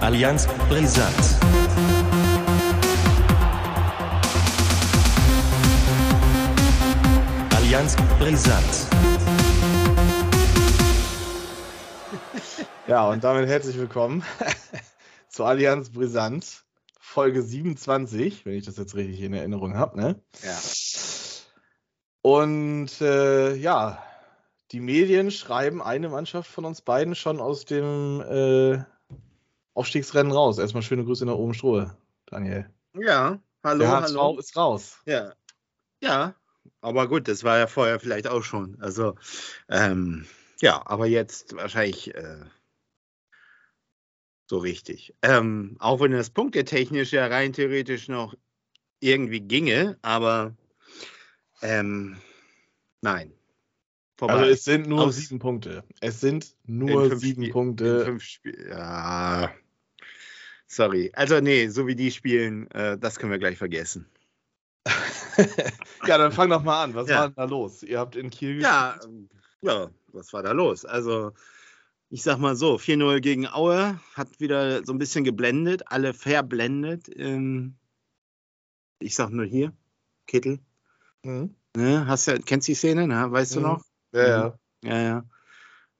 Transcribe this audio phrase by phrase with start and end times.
[0.00, 1.14] Allianz Brisant.
[7.56, 8.86] Allianz Brisant.
[12.86, 14.24] Ja, und damit herzlich willkommen
[15.28, 16.64] zu Allianz Brisant,
[16.98, 20.20] Folge 27, wenn ich das jetzt richtig in Erinnerung habe, ne?
[20.42, 20.58] Ja.
[22.22, 24.02] Und äh, ja,
[24.72, 28.82] die Medien schreiben eine Mannschaft von uns beiden schon aus dem äh,
[29.74, 30.58] Aufstiegsrennen raus.
[30.58, 31.96] Erstmal schöne Grüße nach oben Strohe,
[32.26, 32.70] Daniel.
[32.94, 34.38] Ja, hallo, Der HSV hallo.
[34.38, 34.98] ist raus.
[35.06, 35.34] Ja.
[36.02, 36.34] Ja,
[36.80, 38.80] aber gut, das war ja vorher vielleicht auch schon.
[38.80, 39.16] Also,
[39.68, 40.26] ähm,
[40.60, 42.44] ja, aber jetzt wahrscheinlich äh,
[44.46, 45.14] so richtig.
[45.22, 48.34] Ähm, auch wenn das punktetechnisch ja rein theoretisch noch
[49.00, 50.56] irgendwie ginge, aber
[51.62, 52.18] ähm,
[53.00, 53.32] nein.
[54.20, 54.34] Vorbei.
[54.34, 55.82] Also es sind nur Aus- sieben Punkte.
[56.00, 58.18] Es sind In nur sieben Spiel- Punkte.
[58.68, 59.50] ja.
[60.66, 61.10] Sorry.
[61.14, 64.06] Also, nee, so wie die spielen, äh, das können wir gleich vergessen.
[66.06, 66.94] ja, dann fang doch mal an.
[66.94, 67.20] Was Ja.
[67.20, 67.82] war denn da los?
[67.82, 69.14] Ihr habt in Kiel Ja, gespielt.
[69.14, 69.28] ähm,
[69.62, 70.84] ja, was war da los?
[70.84, 71.32] Also,
[72.10, 77.08] ich sag mal so, 4-0 gegen Aue hat wieder so ein bisschen geblendet, alle verblendet.
[77.16, 77.76] Ähm,
[78.98, 79.72] ich sag nur hier,
[80.26, 80.58] Kittel.
[81.22, 81.54] Mhm.
[81.74, 82.06] Ne?
[82.06, 83.32] Hast ja, kennst die Szene, ne?
[83.32, 83.66] weißt du Mhm.
[83.66, 83.84] noch?
[84.12, 84.58] Ja, ja.
[84.82, 85.24] Ja, ja.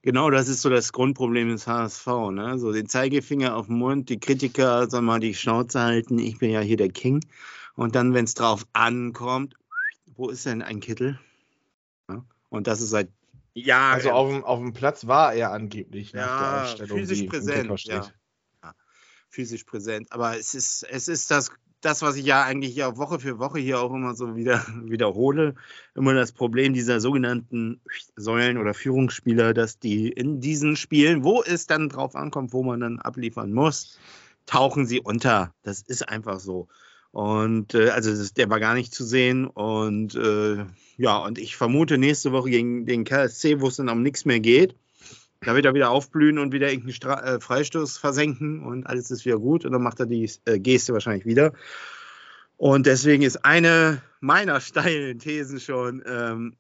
[0.03, 2.07] Genau, das ist so das Grundproblem des HSV.
[2.33, 2.59] Ne?
[2.59, 6.51] So den Zeigefinger auf den Mund, die Kritiker sollen mal die Schnauze halten, ich bin
[6.51, 7.25] ja hier der King.
[7.75, 9.55] Und dann, wenn es drauf ankommt,
[10.15, 11.19] wo ist denn ein Kittel?
[12.09, 12.25] Ja?
[12.49, 13.11] Und das ist seit
[13.55, 13.95] Jahren.
[13.95, 17.25] Also auf dem, auf dem Platz war er angeblich nach der Ja, Aufstellung, physisch die
[17.25, 18.11] im präsent, ja.
[18.63, 18.75] Ja,
[19.29, 20.13] physisch präsent.
[20.13, 23.59] Aber es ist, es ist das, das, was ich ja eigentlich ja Woche für Woche
[23.59, 25.55] hier auch immer so wieder wiederhole.
[25.95, 27.81] Immer das Problem dieser sogenannten
[28.17, 32.81] Säulen- oder Führungsspieler, dass die in diesen Spielen, wo es dann drauf ankommt, wo man
[32.81, 33.99] dann abliefern muss,
[34.47, 35.55] tauchen sie unter.
[35.63, 36.69] Das ist einfach so.
[37.13, 39.47] Und äh, also das, der war gar nicht zu sehen.
[39.47, 40.65] Und äh,
[40.97, 44.41] ja, und ich vermute nächste Woche gegen den KSC, wo es dann um nichts mehr
[44.41, 44.77] geht,
[45.43, 49.25] da wird er wieder aufblühen und wieder irgendeinen Stra äh, Freistoß versenken und alles ist
[49.25, 49.65] wieder gut.
[49.65, 51.53] Und dann macht er die äh, Geste wahrscheinlich wieder.
[52.57, 56.57] Und deswegen ist eine meiner steilen Thesen schon, ähm,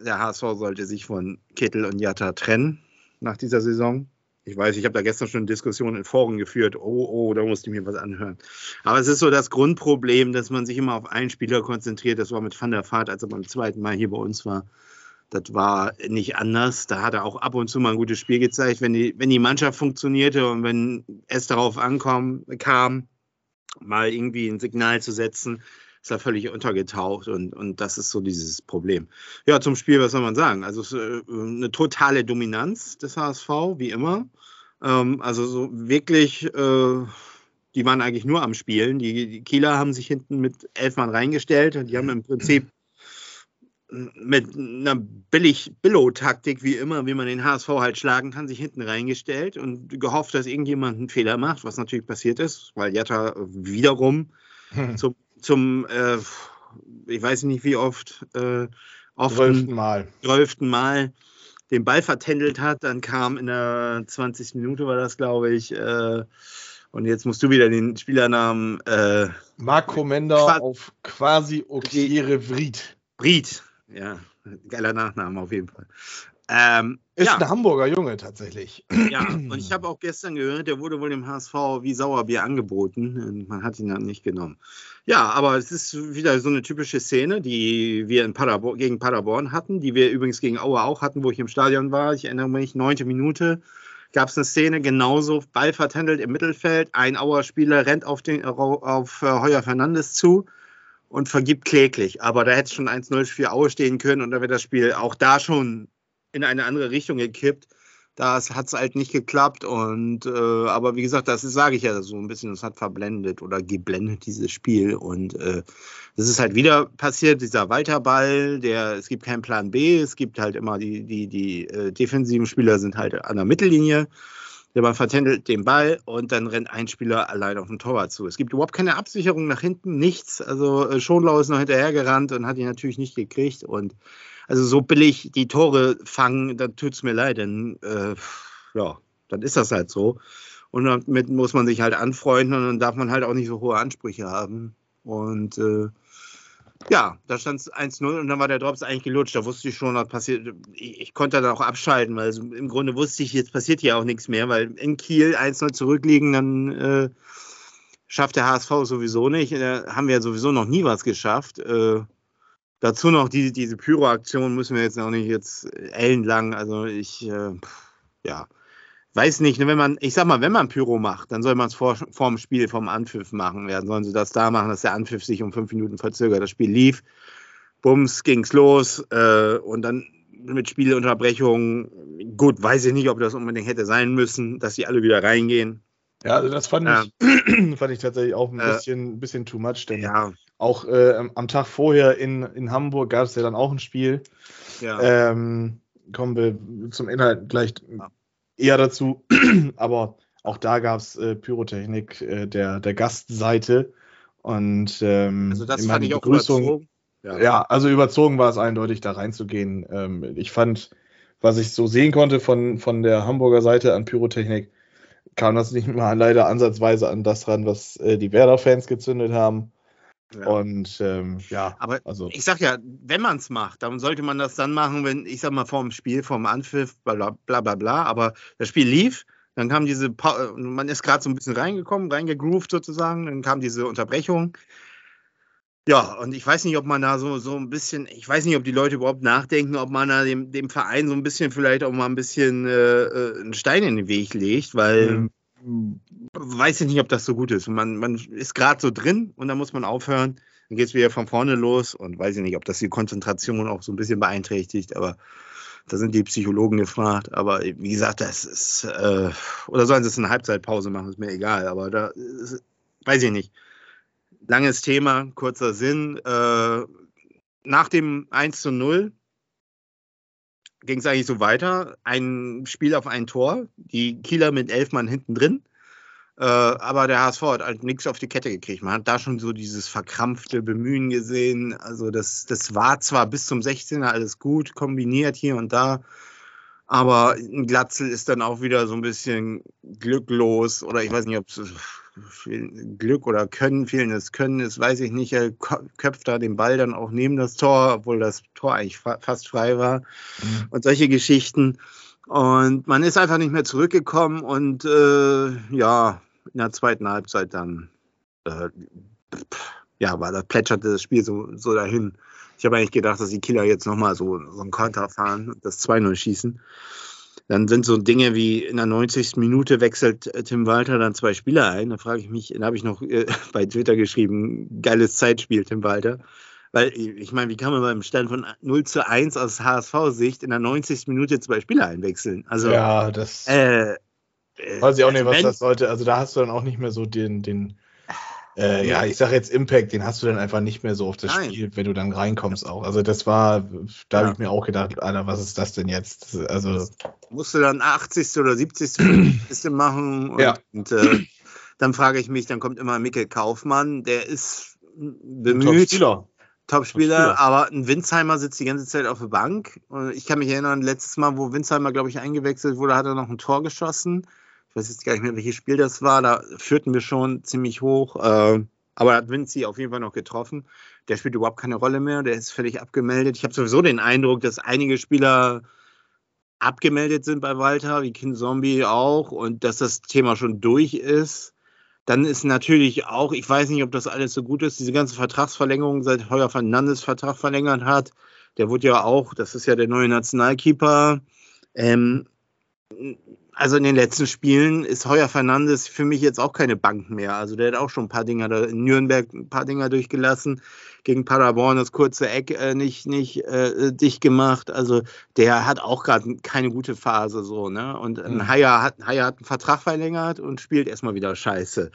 [0.00, 2.82] der HSV sollte sich von Kittel und Jatta trennen
[3.20, 4.08] nach dieser Saison.
[4.44, 6.74] Ich weiß, ich habe da gestern schon Diskussionen in Foren geführt.
[6.74, 8.38] Oh, oh, da musste ich mir was anhören.
[8.82, 12.18] Aber es ist so das Grundproblem, dass man sich immer auf einen Spieler konzentriert.
[12.18, 14.66] Das war mit Van der Vaart, als er beim zweiten Mal hier bei uns war.
[15.32, 16.86] Das war nicht anders.
[16.86, 19.30] Da hat er auch ab und zu mal ein gutes Spiel gezeigt, wenn die, wenn
[19.30, 23.08] die Mannschaft funktionierte und wenn es darauf ankam, kam,
[23.80, 25.62] mal irgendwie ein Signal zu setzen,
[26.02, 29.08] ist er völlig untergetaucht und, und das ist so dieses Problem.
[29.46, 30.64] Ja, zum Spiel, was soll man sagen?
[30.64, 34.26] Also äh, eine totale Dominanz des HSV, wie immer.
[34.82, 37.06] Ähm, also so wirklich, äh,
[37.74, 38.98] die waren eigentlich nur am Spielen.
[38.98, 42.66] Die, die Kieler haben sich hinten mit elf Mann reingestellt und die haben im Prinzip
[44.14, 48.82] mit einer billig Billo-Taktik, wie immer, wie man den HSV halt schlagen kann, sich hinten
[48.82, 54.30] reingestellt und gehofft, dass irgendjemand einen Fehler macht, was natürlich passiert ist, weil Jatta wiederum
[54.96, 56.16] zum, zum äh,
[57.06, 58.66] ich weiß nicht wie oft, äh,
[59.14, 60.08] auf Zwölften Mal.
[60.60, 61.12] Mal
[61.70, 62.84] den Ball vertändelt hat.
[62.84, 64.54] Dann kam in der 20.
[64.54, 66.24] Minute, war das, glaube ich, äh,
[66.90, 72.96] und jetzt musst du wieder den Spielernamen äh, Marco Mender Qua- auf quasi Okiere Vried.
[73.16, 73.62] Bried.
[73.94, 74.18] Ja,
[74.68, 75.86] geiler Nachname auf jeden Fall.
[76.48, 77.38] Ähm, Ist ja.
[77.38, 78.84] ein Hamburger Junge tatsächlich.
[79.10, 83.16] Ja, und ich habe auch gestern gehört, der wurde wohl dem HSV wie Sauerbier angeboten
[83.22, 84.58] und man hat ihn dann nicht genommen.
[85.06, 89.52] Ja, aber es ist wieder so eine typische Szene, die wir in Paderborn, gegen Paderborn
[89.52, 92.12] hatten, die wir übrigens gegen Aue auch hatten, wo ich im Stadion war.
[92.12, 93.62] Ich erinnere mich, neunte Minute
[94.12, 96.90] gab es eine Szene, genauso Ball vertändelt im Mittelfeld.
[96.92, 100.44] Ein Auer-Spieler rennt auf, den, auf äh, Heuer Fernandes zu
[101.12, 102.22] und vergibt kläglich.
[102.22, 104.94] Aber da hätte es schon 1-0 für Aue stehen können und da wäre das Spiel
[104.94, 105.88] auch da schon
[106.32, 107.68] in eine andere Richtung gekippt.
[108.14, 112.00] Das hat es halt nicht geklappt und äh, aber wie gesagt, das sage ich ja
[112.02, 115.62] so ein bisschen, das hat verblendet oder geblendet dieses Spiel und äh,
[116.16, 120.38] das ist halt wieder passiert, dieser Weiterball, der es gibt keinen Plan B, es gibt
[120.38, 124.08] halt immer die die die äh, defensiven Spieler sind halt an der Mittellinie,
[124.74, 128.26] der man vertändelt den Ball und dann rennt ein Spieler allein auf den Torwart zu.
[128.26, 130.40] Es gibt überhaupt keine Absicherung nach hinten, nichts.
[130.40, 133.94] Also äh, Schonlau ist noch hinterhergerannt und hat ihn natürlich nicht gekriegt und
[134.48, 138.14] also so billig die Tore fangen, dann tut es mir leid, denn äh,
[138.74, 138.98] ja,
[139.28, 140.18] dann ist das halt so.
[140.70, 143.60] Und damit muss man sich halt anfreunden und dann darf man halt auch nicht so
[143.60, 144.74] hohe Ansprüche haben.
[145.04, 145.88] Und äh,
[146.90, 149.34] Ja, da stand es 1-0 und dann war der Drops eigentlich gelutscht.
[149.34, 150.54] Da wusste ich schon, was passiert.
[150.72, 153.96] Ich, ich konnte dann auch abschalten, weil also im Grunde wusste ich, jetzt passiert hier
[153.96, 157.10] auch nichts mehr, weil in Kiel 1-0 zurückliegen, dann äh,
[158.06, 159.52] schafft der HSV sowieso nicht.
[159.52, 161.58] Da haben wir ja sowieso noch nie was geschafft.
[161.58, 162.00] Äh,
[162.80, 166.54] dazu noch die, diese Pyro-Aktion müssen wir jetzt auch nicht jetzt ellenlang.
[166.54, 167.52] Also ich, äh,
[168.24, 168.48] ja,
[169.14, 171.66] weiß nicht, ne, wenn man, ich sag mal, wenn man Pyro macht, dann soll man
[171.68, 173.68] es vor, vor dem Spiel, vom Anpfiff machen.
[173.68, 176.42] Ja, sollen sie das da machen, dass der Anpfiff sich um fünf Minuten verzögert.
[176.42, 177.02] Das Spiel lief,
[177.82, 180.06] bums, ging's los äh, und dann
[180.44, 185.02] mit Spielunterbrechung, gut, weiß ich nicht, ob das unbedingt hätte sein müssen, dass sie alle
[185.02, 185.82] wieder reingehen.
[186.24, 187.02] Ja, also das fand, Ja.
[187.04, 187.12] ich,
[187.78, 191.48] fand ich tatsächlich auch ein Äh, bisschen, bisschen too much, denn Ja, auch äh, am-
[191.48, 194.22] Tag vorher in, in Hamburg gab es ja dann auch ein Spiel.
[194.80, 195.30] ja.
[195.30, 195.80] Ähm,
[196.12, 197.74] kommen wir zum Inhalt gleich.
[198.62, 199.24] Eher dazu.
[199.76, 203.92] Aber auch da gab es äh, Pyrotechnik äh, der, der Gastseite.
[204.42, 206.62] Und ähm, also das fand ich auch Begrüßung.
[206.62, 206.88] überzogen.
[207.22, 207.62] Ja.
[207.62, 209.86] also überzogen war es eindeutig, da reinzugehen.
[209.90, 210.90] Ähm, ich fand,
[211.40, 214.72] was ich so sehen konnte von, von der Hamburger Seite an Pyrotechnik,
[215.36, 219.72] kam das nicht mal leider ansatzweise an das ran, was äh, die Werder-Fans gezündet haben.
[220.38, 220.46] Ja.
[220.46, 224.38] Und ähm, ja, Aber also ich sag ja, wenn man es macht, dann sollte man
[224.38, 227.14] das dann machen, wenn, ich sag mal, vorm Spiel, vorm Anpfiff, bla
[227.46, 229.24] bla bla bla, aber das Spiel lief,
[229.54, 233.60] dann kam diese, Pa- man ist gerade so ein bisschen reingekommen, reingegroovt sozusagen, dann kam
[233.60, 234.56] diese Unterbrechung.
[235.88, 238.56] Ja, und ich weiß nicht, ob man da so, so ein bisschen, ich weiß nicht,
[238.56, 241.82] ob die Leute überhaupt nachdenken, ob man da dem, dem Verein so ein bisschen vielleicht
[241.82, 245.30] auch mal ein bisschen äh, äh, einen Stein in den Weg legt, weil Mhm.
[245.64, 247.68] Weiß ich nicht, ob das so gut ist.
[247.68, 250.40] Man, man ist gerade so drin und dann muss man aufhören.
[250.68, 253.68] Dann geht es wieder von vorne los und weiß ich nicht, ob das die Konzentration
[253.68, 255.16] auch so ein bisschen beeinträchtigt, aber
[255.88, 257.34] da sind die Psychologen gefragt.
[257.34, 259.30] Aber wie gesagt, das ist, äh,
[259.66, 262.62] oder sollen sie es in eine Halbzeitpause machen, ist mir egal, aber da ist,
[263.04, 263.52] weiß ich nicht.
[264.46, 266.18] Langes Thema, kurzer Sinn.
[266.24, 266.82] Äh,
[267.64, 269.12] nach dem 1 zu 0
[270.84, 271.96] ging es eigentlich so weiter.
[272.04, 275.62] Ein Spiel auf ein Tor, die Kieler mit elf Mann hinten drin.
[276.38, 278.82] Äh, aber der HSV hat halt nichts auf die Kette gekriegt.
[278.82, 281.74] Man hat da schon so dieses verkrampfte Bemühen gesehen.
[281.74, 286.02] Also das, das war zwar bis zum 16er alles gut, kombiniert hier und da,
[286.86, 291.38] aber ein Glatzel ist dann auch wieder so ein bisschen glücklos oder ich weiß nicht,
[291.38, 291.60] ob es
[292.98, 295.32] Glück oder Können, fehlendes Können ist, weiß ich nicht.
[295.32, 299.18] Er köpft da den Ball dann auch neben das Tor, obwohl das Tor eigentlich fa
[299.20, 300.00] fast frei war
[300.42, 300.66] Mhm.
[300.70, 301.78] und solche Geschichten.
[302.26, 306.20] Und man ist einfach nicht mehr zurückgekommen und äh, ja,
[306.52, 307.88] in der zweiten Halbzeit dann,
[308.44, 308.68] äh,
[309.98, 312.14] ja, war das plätscherte das Spiel so, so dahin.
[312.58, 315.64] Ich habe eigentlich gedacht, dass die Killer jetzt nochmal so, so einen Konter fahren und
[315.64, 316.60] das 2-0 schießen.
[317.48, 319.36] Dann sind so Dinge wie in der 90.
[319.36, 321.90] Minute wechselt äh, Tim Walter dann zwei Spieler ein.
[321.90, 325.82] Da frage ich mich, da habe ich noch äh, bei Twitter geschrieben, geiles Zeitspiel, Tim
[325.82, 326.18] Walter.
[326.74, 330.48] Weil, ich meine, wie kann man beim Stand von 0 zu 1 aus HSV-Sicht in
[330.48, 331.06] der 90.
[331.06, 332.44] Minute zwei Spieler einwechseln?
[332.48, 333.92] Also, ja, das äh,
[334.56, 335.90] äh, weiß ich auch nicht, also was wenn- das sollte.
[335.90, 337.74] Also da hast du dann auch nicht mehr so den, den
[338.56, 341.16] äh, ja, ich sage jetzt Impact, den hast du dann einfach nicht mehr so auf
[341.16, 341.50] das Nein.
[341.52, 342.82] Spiel, wenn du dann reinkommst auch.
[342.82, 343.60] Also das war,
[344.08, 344.24] da Ja.
[344.26, 346.36] habe ich mir auch gedacht, Alter, was ist das denn jetzt?
[346.48, 346.86] Also
[347.30, 348.36] musste dann 80.
[348.38, 349.48] oder 70.
[349.48, 350.30] bisschen machen.
[350.30, 350.58] Und, Ja.
[350.72, 351.20] und äh,
[351.78, 356.28] dann frage ich mich, dann kommt immer Mikkel Kaufmann, der ist bemüht, Top-Spieler.
[356.66, 357.38] Top-Spieler, Top-Spieler.
[357.38, 359.80] aber ein Winsheimer sitzt die ganze Zeit auf der Bank.
[359.88, 363.14] Und ich kann mich erinnern, letztes Mal, wo Winsheimer, glaube ich, eingewechselt wurde, hat er
[363.14, 364.26] noch ein Tor geschossen.
[364.72, 366.22] Ich weiß jetzt gar nicht mehr, welches Spiel das war.
[366.22, 368.16] Da führten wir schon ziemlich hoch.
[368.16, 368.64] Äh,
[368.94, 370.64] aber hat Vinci auf jeden Fall noch getroffen.
[371.08, 372.22] Der spielt überhaupt keine Rolle mehr.
[372.22, 373.36] Der ist völlig abgemeldet.
[373.36, 375.62] Ich habe sowieso den Eindruck, dass einige Spieler
[376.58, 381.54] abgemeldet sind bei Walter, wie Kin Zombie auch, und dass das Thema schon durch ist.
[382.06, 385.16] Dann ist natürlich auch, ich weiß nicht, ob das alles so gut ist, diese ganze
[385.16, 388.12] Vertragsverlängerung, seit Heuer Fernandes Vertrag verlängert hat.
[388.56, 391.20] Der wurde ja auch, das ist ja der neue Nationalkeeper.
[391.74, 392.26] Ähm,
[393.62, 397.36] also in den letzten Spielen ist Heuer Fernandes für mich jetzt auch keine Bank mehr.
[397.36, 400.60] Also der hat auch schon ein paar Dinger da in Nürnberg ein paar Dinger durchgelassen.
[401.04, 404.72] Gegen Paderborn das kurze Eck äh, nicht, nicht äh, dicht gemacht.
[404.72, 405.02] Also
[405.36, 407.96] der hat auch gerade keine gute Phase so, ne?
[407.98, 408.48] Und ein Mhm.
[408.48, 411.92] Haier hat, Haier hat einen Vertrag verlängert und spielt erstmal wieder scheiße.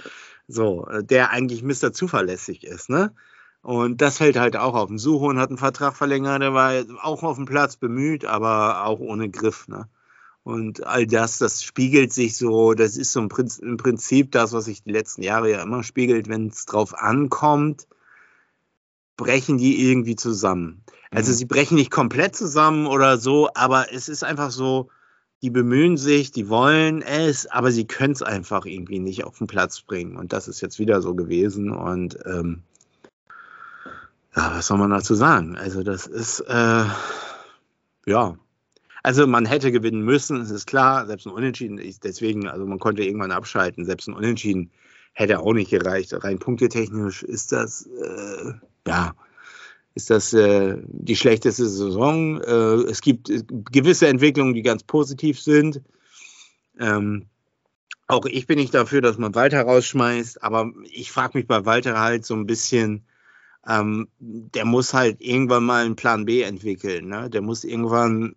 [0.47, 1.91] So, äh, der eigentlich Mr.
[1.91, 3.13] Zuverlässig ist, ne?
[3.61, 4.89] Und das fällt halt auch auf.
[4.89, 8.99] Ein Suchon hat einen Vertrag verlängert, der war auch auf dem Platz bemüht, aber auch
[9.01, 9.89] ohne Griff, ne?
[10.47, 14.81] Und all das, das spiegelt sich so, das ist so im Prinzip, das, was sich
[14.81, 17.85] die letzten Jahre ja immer spiegelt, wenn es drauf ankommt,
[19.17, 20.85] brechen die irgendwie zusammen.
[21.11, 21.35] Also Mhm.
[21.35, 24.87] sie brechen nicht komplett zusammen oder so, aber es ist einfach so,
[25.41, 29.47] die bemühen sich, die wollen es, aber sie können es einfach irgendwie nicht auf den
[29.47, 30.15] Platz bringen.
[30.15, 31.71] Und das ist jetzt wieder so gewesen.
[31.71, 32.63] Und ähm,
[34.33, 35.57] Ja, was soll man dazu sagen?
[35.57, 36.85] Also, das ist, äh,
[38.05, 38.37] ja.
[39.07, 41.07] Also, man hätte gewinnen müssen, das ist klar.
[41.07, 43.85] Selbst ein Unentschieden, ist deswegen, also man konnte irgendwann abschalten.
[43.85, 44.69] Selbst ein Unentschieden
[45.13, 46.11] hätte auch nicht gereicht.
[46.25, 48.51] Rein punktetechnisch ist das, äh,
[48.85, 49.15] ja,
[49.95, 52.41] ist das äh, die schlechteste Saison.
[52.41, 53.31] Äh, es gibt
[53.71, 55.81] gewisse Entwicklungen, die ganz positiv sind.
[56.77, 57.27] Ähm,
[58.07, 61.97] auch ich bin nicht dafür, dass man Walter rausschmeißt, aber ich frage mich bei Walter
[61.97, 63.05] halt so ein bisschen,
[63.65, 67.07] ähm, der muss halt irgendwann mal einen Plan B entwickeln.
[67.07, 67.29] Ne?
[67.29, 68.35] Der muss irgendwann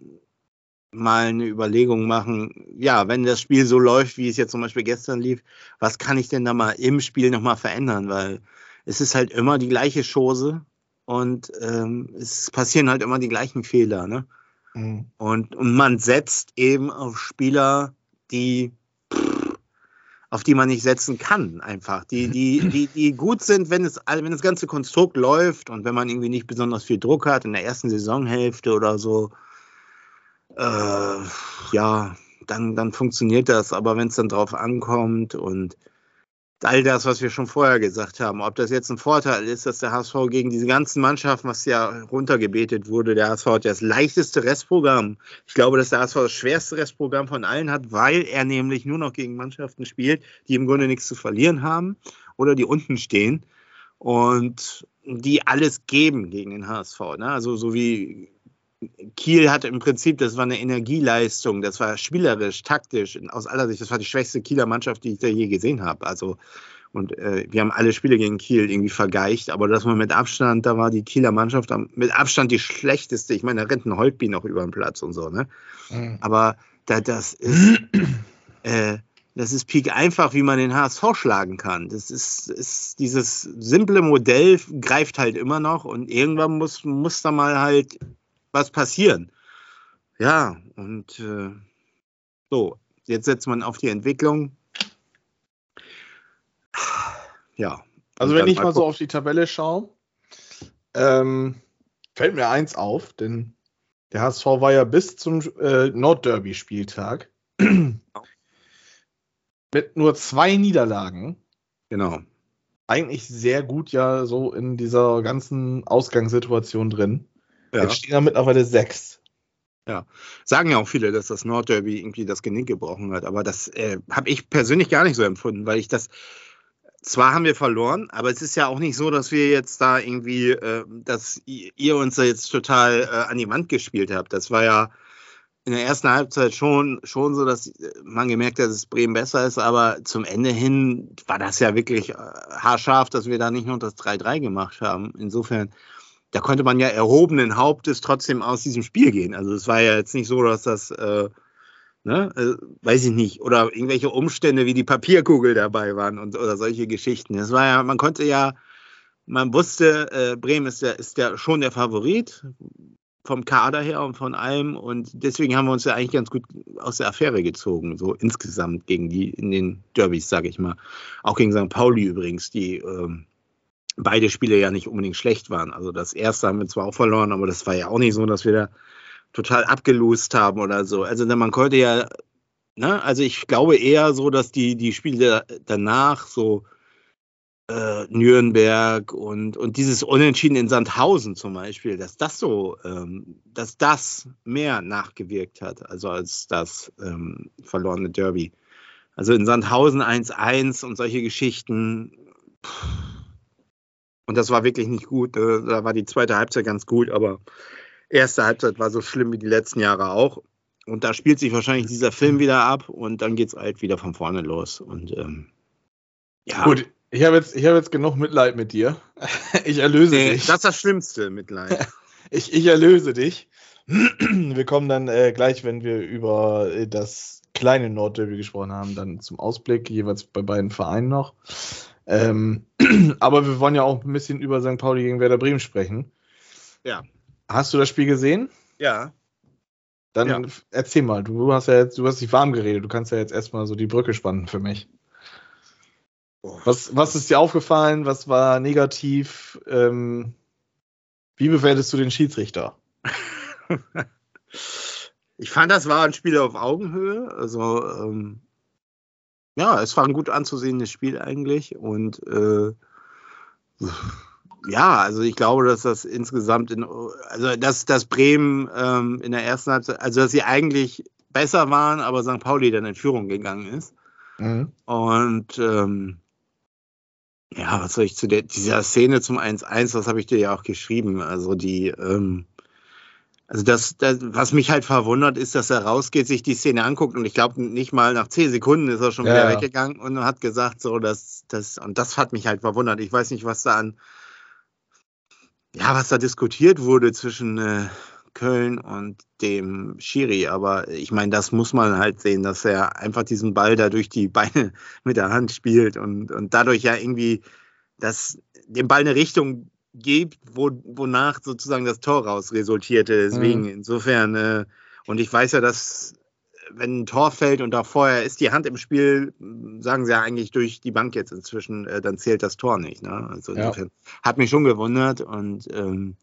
[0.92, 4.82] mal eine Überlegung machen, ja, wenn das Spiel so läuft, wie es jetzt zum Beispiel
[4.82, 5.42] gestern lief,
[5.78, 8.08] was kann ich denn da mal im Spiel nochmal verändern?
[8.08, 8.40] Weil
[8.84, 10.64] es ist halt immer die gleiche Chose
[11.04, 14.06] und ähm, es passieren halt immer die gleichen Fehler.
[14.06, 14.26] Ne?
[14.74, 15.06] Mhm.
[15.16, 17.94] Und, und man setzt eben auf Spieler,
[18.30, 18.72] die
[20.30, 22.04] auf die man nicht setzen kann, einfach.
[22.04, 25.94] Die, die, die, die gut sind, wenn, es, wenn das ganze Konstrukt läuft und wenn
[25.94, 29.30] man irgendwie nicht besonders viel Druck hat in der ersten Saisonhälfte oder so.
[30.56, 31.16] Äh,
[31.72, 32.16] ja,
[32.46, 33.72] dann, dann funktioniert das.
[33.72, 35.76] Aber wenn es dann drauf ankommt und
[36.62, 39.78] all das, was wir schon vorher gesagt haben, ob das jetzt ein Vorteil ist, dass
[39.78, 43.80] der HSV gegen diese ganzen Mannschaften, was ja runtergebetet wurde, der HSV hat ja das
[43.80, 45.16] leichteste Restprogramm.
[45.46, 48.98] Ich glaube, dass der HSV das schwerste Restprogramm von allen hat, weil er nämlich nur
[48.98, 51.96] noch gegen Mannschaften spielt, die im Grunde nichts zu verlieren haben
[52.36, 53.46] oder die unten stehen
[53.98, 57.00] und die alles geben gegen den HSV.
[57.18, 57.30] Ne?
[57.30, 58.28] Also so wie
[59.16, 63.80] Kiel hatte im Prinzip, das war eine Energieleistung, das war spielerisch, taktisch, aus aller Sicht,
[63.80, 66.06] das war die schwächste Kieler Mannschaft, die ich da je gesehen habe.
[66.06, 66.38] Also,
[66.92, 70.66] und äh, wir haben alle Spiele gegen Kiel irgendwie vergeicht, aber das war mit Abstand,
[70.66, 73.34] da war die Kieler Mannschaft mit Abstand die schlechteste.
[73.34, 75.46] Ich meine, da rennt ein Holtby noch über den Platz und so, ne?
[75.90, 76.18] Mhm.
[76.20, 76.56] Aber
[76.86, 77.80] da, das ist,
[78.62, 78.98] äh,
[79.36, 81.88] das ist peak einfach, wie man den HSV schlagen kann.
[81.88, 87.30] Das ist, ist dieses simple Modell greift halt immer noch und irgendwann muss, muss da
[87.30, 87.98] mal halt
[88.52, 89.32] was passieren.
[90.18, 91.50] Ja, und äh,
[92.50, 94.56] so, jetzt setzt man auf die Entwicklung.
[97.56, 97.84] Ja.
[98.18, 99.88] Also wenn ich mal, mal so auf die Tabelle schaue,
[100.94, 101.54] ähm,
[102.14, 103.54] fällt mir eins auf, denn
[104.12, 108.00] der HSV war ja bis zum äh, Nordderby-Spieltag mit
[109.94, 111.36] nur zwei Niederlagen.
[111.88, 112.18] Genau.
[112.86, 117.28] Eigentlich sehr gut ja so in dieser ganzen Ausgangssituation drin.
[117.72, 117.82] Ja.
[117.82, 119.20] Jetzt stehen da mittlerweile sechs.
[119.88, 120.06] Ja,
[120.44, 123.98] sagen ja auch viele, dass das Nordderby irgendwie das Genick gebrochen hat, aber das äh,
[124.10, 126.08] habe ich persönlich gar nicht so empfunden, weil ich das,
[127.02, 129.98] zwar haben wir verloren, aber es ist ja auch nicht so, dass wir jetzt da
[129.98, 134.32] irgendwie, äh, dass ihr uns da jetzt total äh, an die Wand gespielt habt.
[134.32, 134.90] Das war ja
[135.64, 137.72] in der ersten Halbzeit schon, schon so, dass
[138.04, 142.10] man gemerkt hat, dass Bremen besser ist, aber zum Ende hin war das ja wirklich
[142.10, 145.12] äh, haarscharf, dass wir da nicht nur das 3-3 gemacht haben.
[145.18, 145.70] Insofern
[146.30, 149.34] da konnte man ja erhobenen Hauptes trotzdem aus diesem Spiel gehen.
[149.34, 151.28] Also es war ja jetzt nicht so, dass das, äh,
[152.04, 156.56] ne, äh, weiß ich nicht, oder irgendwelche Umstände wie die Papierkugel dabei waren und oder
[156.56, 157.38] solche Geschichten.
[157.38, 158.54] Es war ja, man konnte ja,
[159.26, 162.44] man wusste, äh, Bremen ist ja, ist ja schon der Favorit
[163.24, 166.44] vom Kader her und von allem und deswegen haben wir uns ja eigentlich ganz gut
[166.78, 170.76] aus der Affäre gezogen, so insgesamt gegen die in den Derbys, sage ich mal.
[171.22, 171.68] Auch gegen St.
[171.68, 173.26] Pauli übrigens, die ähm,
[174.02, 175.72] beide Spiele ja nicht unbedingt schlecht waren.
[175.72, 178.26] Also das erste haben wir zwar auch verloren, aber das war ja auch nicht so,
[178.26, 178.68] dass wir da
[179.32, 181.04] total abgelost haben oder so.
[181.04, 182.08] Also man konnte ja,
[182.76, 186.64] ne, also ich glaube eher so, dass die, die Spiele danach so
[187.70, 193.78] äh, Nürnberg und, und dieses Unentschieden in Sandhausen zum Beispiel, dass das so, ähm, dass
[193.78, 198.52] das mehr nachgewirkt hat, also als das ähm, verlorene Derby.
[199.14, 202.12] Also in Sandhausen 1-1 und solche Geschichten.
[202.64, 203.09] Pff,
[204.30, 205.36] und das war wirklich nicht gut.
[205.36, 207.40] Äh, da war die zweite Halbzeit ganz gut, aber
[208.08, 210.44] erste Halbzeit war so schlimm wie die letzten Jahre auch.
[210.86, 213.98] Und da spielt sich wahrscheinlich dieser Film wieder ab und dann geht es halt wieder
[213.98, 214.80] von vorne los.
[214.80, 215.48] Und ähm,
[216.44, 216.62] ja.
[216.62, 218.96] Gut, ich habe jetzt, hab jetzt genug Mitleid mit dir.
[219.64, 220.46] Ich erlöse nee, dich.
[220.46, 221.88] Das ist das Schlimmste, Mitleid.
[222.30, 223.48] ich, ich erlöse dich.
[223.88, 229.18] Wir kommen dann äh, gleich, wenn wir über äh, das kleine Nordderby gesprochen haben, dann
[229.18, 231.34] zum Ausblick, jeweils bei beiden Vereinen noch.
[232.06, 232.66] Ähm,
[233.20, 234.78] aber wir wollen ja auch ein bisschen über St.
[234.78, 236.10] Pauli gegen Werder Bremen sprechen.
[236.84, 237.02] Ja.
[237.48, 238.50] Hast du das Spiel gesehen?
[238.78, 239.12] Ja.
[240.12, 240.40] Dann ja.
[240.70, 243.32] erzähl mal, du hast ja jetzt, du hast dich warm geredet, du kannst ja jetzt
[243.32, 244.88] erstmal so die Brücke spannen für mich.
[246.42, 248.06] Was, was ist dir aufgefallen?
[248.06, 249.60] Was war negativ?
[249.66, 250.34] Ähm,
[251.36, 252.76] wie bewertest du den Schiedsrichter?
[255.36, 257.30] ich fand, das war ein Spiel auf Augenhöhe.
[257.32, 258.40] Also ähm,
[259.60, 262.72] ja, es war ein gut anzusehendes Spiel eigentlich und äh,
[264.68, 266.82] ja, also ich glaube, dass das insgesamt in,
[267.28, 272.00] also dass, dass Bremen ähm, in der ersten Halbzeit, also dass sie eigentlich besser waren,
[272.00, 272.40] aber St.
[272.40, 273.94] Pauli dann in Führung gegangen ist.
[274.38, 274.72] Mhm.
[274.86, 276.20] Und ähm,
[277.52, 280.54] ja, was soll ich zu der, dieser Szene zum 1-1, das habe ich dir ja
[280.54, 281.20] auch geschrieben.
[281.20, 282.46] Also die, ähm,
[283.50, 287.16] also das, das, was mich halt verwundert, ist, dass er rausgeht, sich die Szene anguckt
[287.16, 290.22] und ich glaube, nicht mal nach zehn Sekunden ist er schon ja, wieder weggegangen und
[290.24, 293.00] hat gesagt, so, dass das, und das hat mich halt verwundert.
[293.00, 293.98] Ich weiß nicht, was da an,
[295.74, 297.88] ja, was da diskutiert wurde zwischen äh,
[298.34, 303.24] Köln und dem Schiri, aber ich meine, das muss man halt sehen, dass er einfach
[303.24, 307.42] diesen Ball da durch die Beine mit der Hand spielt und, und dadurch ja irgendwie
[307.98, 308.38] das,
[308.68, 313.28] dem Ball eine Richtung gibt, wo, wonach sozusagen das Tor raus resultierte.
[313.28, 313.68] Deswegen, mhm.
[313.68, 314.64] insofern, äh,
[315.06, 316.14] und ich weiß ja, dass
[316.72, 319.34] wenn ein Tor fällt und da vorher ist die Hand im Spiel,
[319.80, 323.02] sagen sie ja eigentlich durch die Bank jetzt inzwischen, äh, dann zählt das Tor nicht.
[323.02, 323.28] Ne?
[323.28, 324.20] Also insofern ja.
[324.22, 326.16] hat mich schon gewundert und ähm,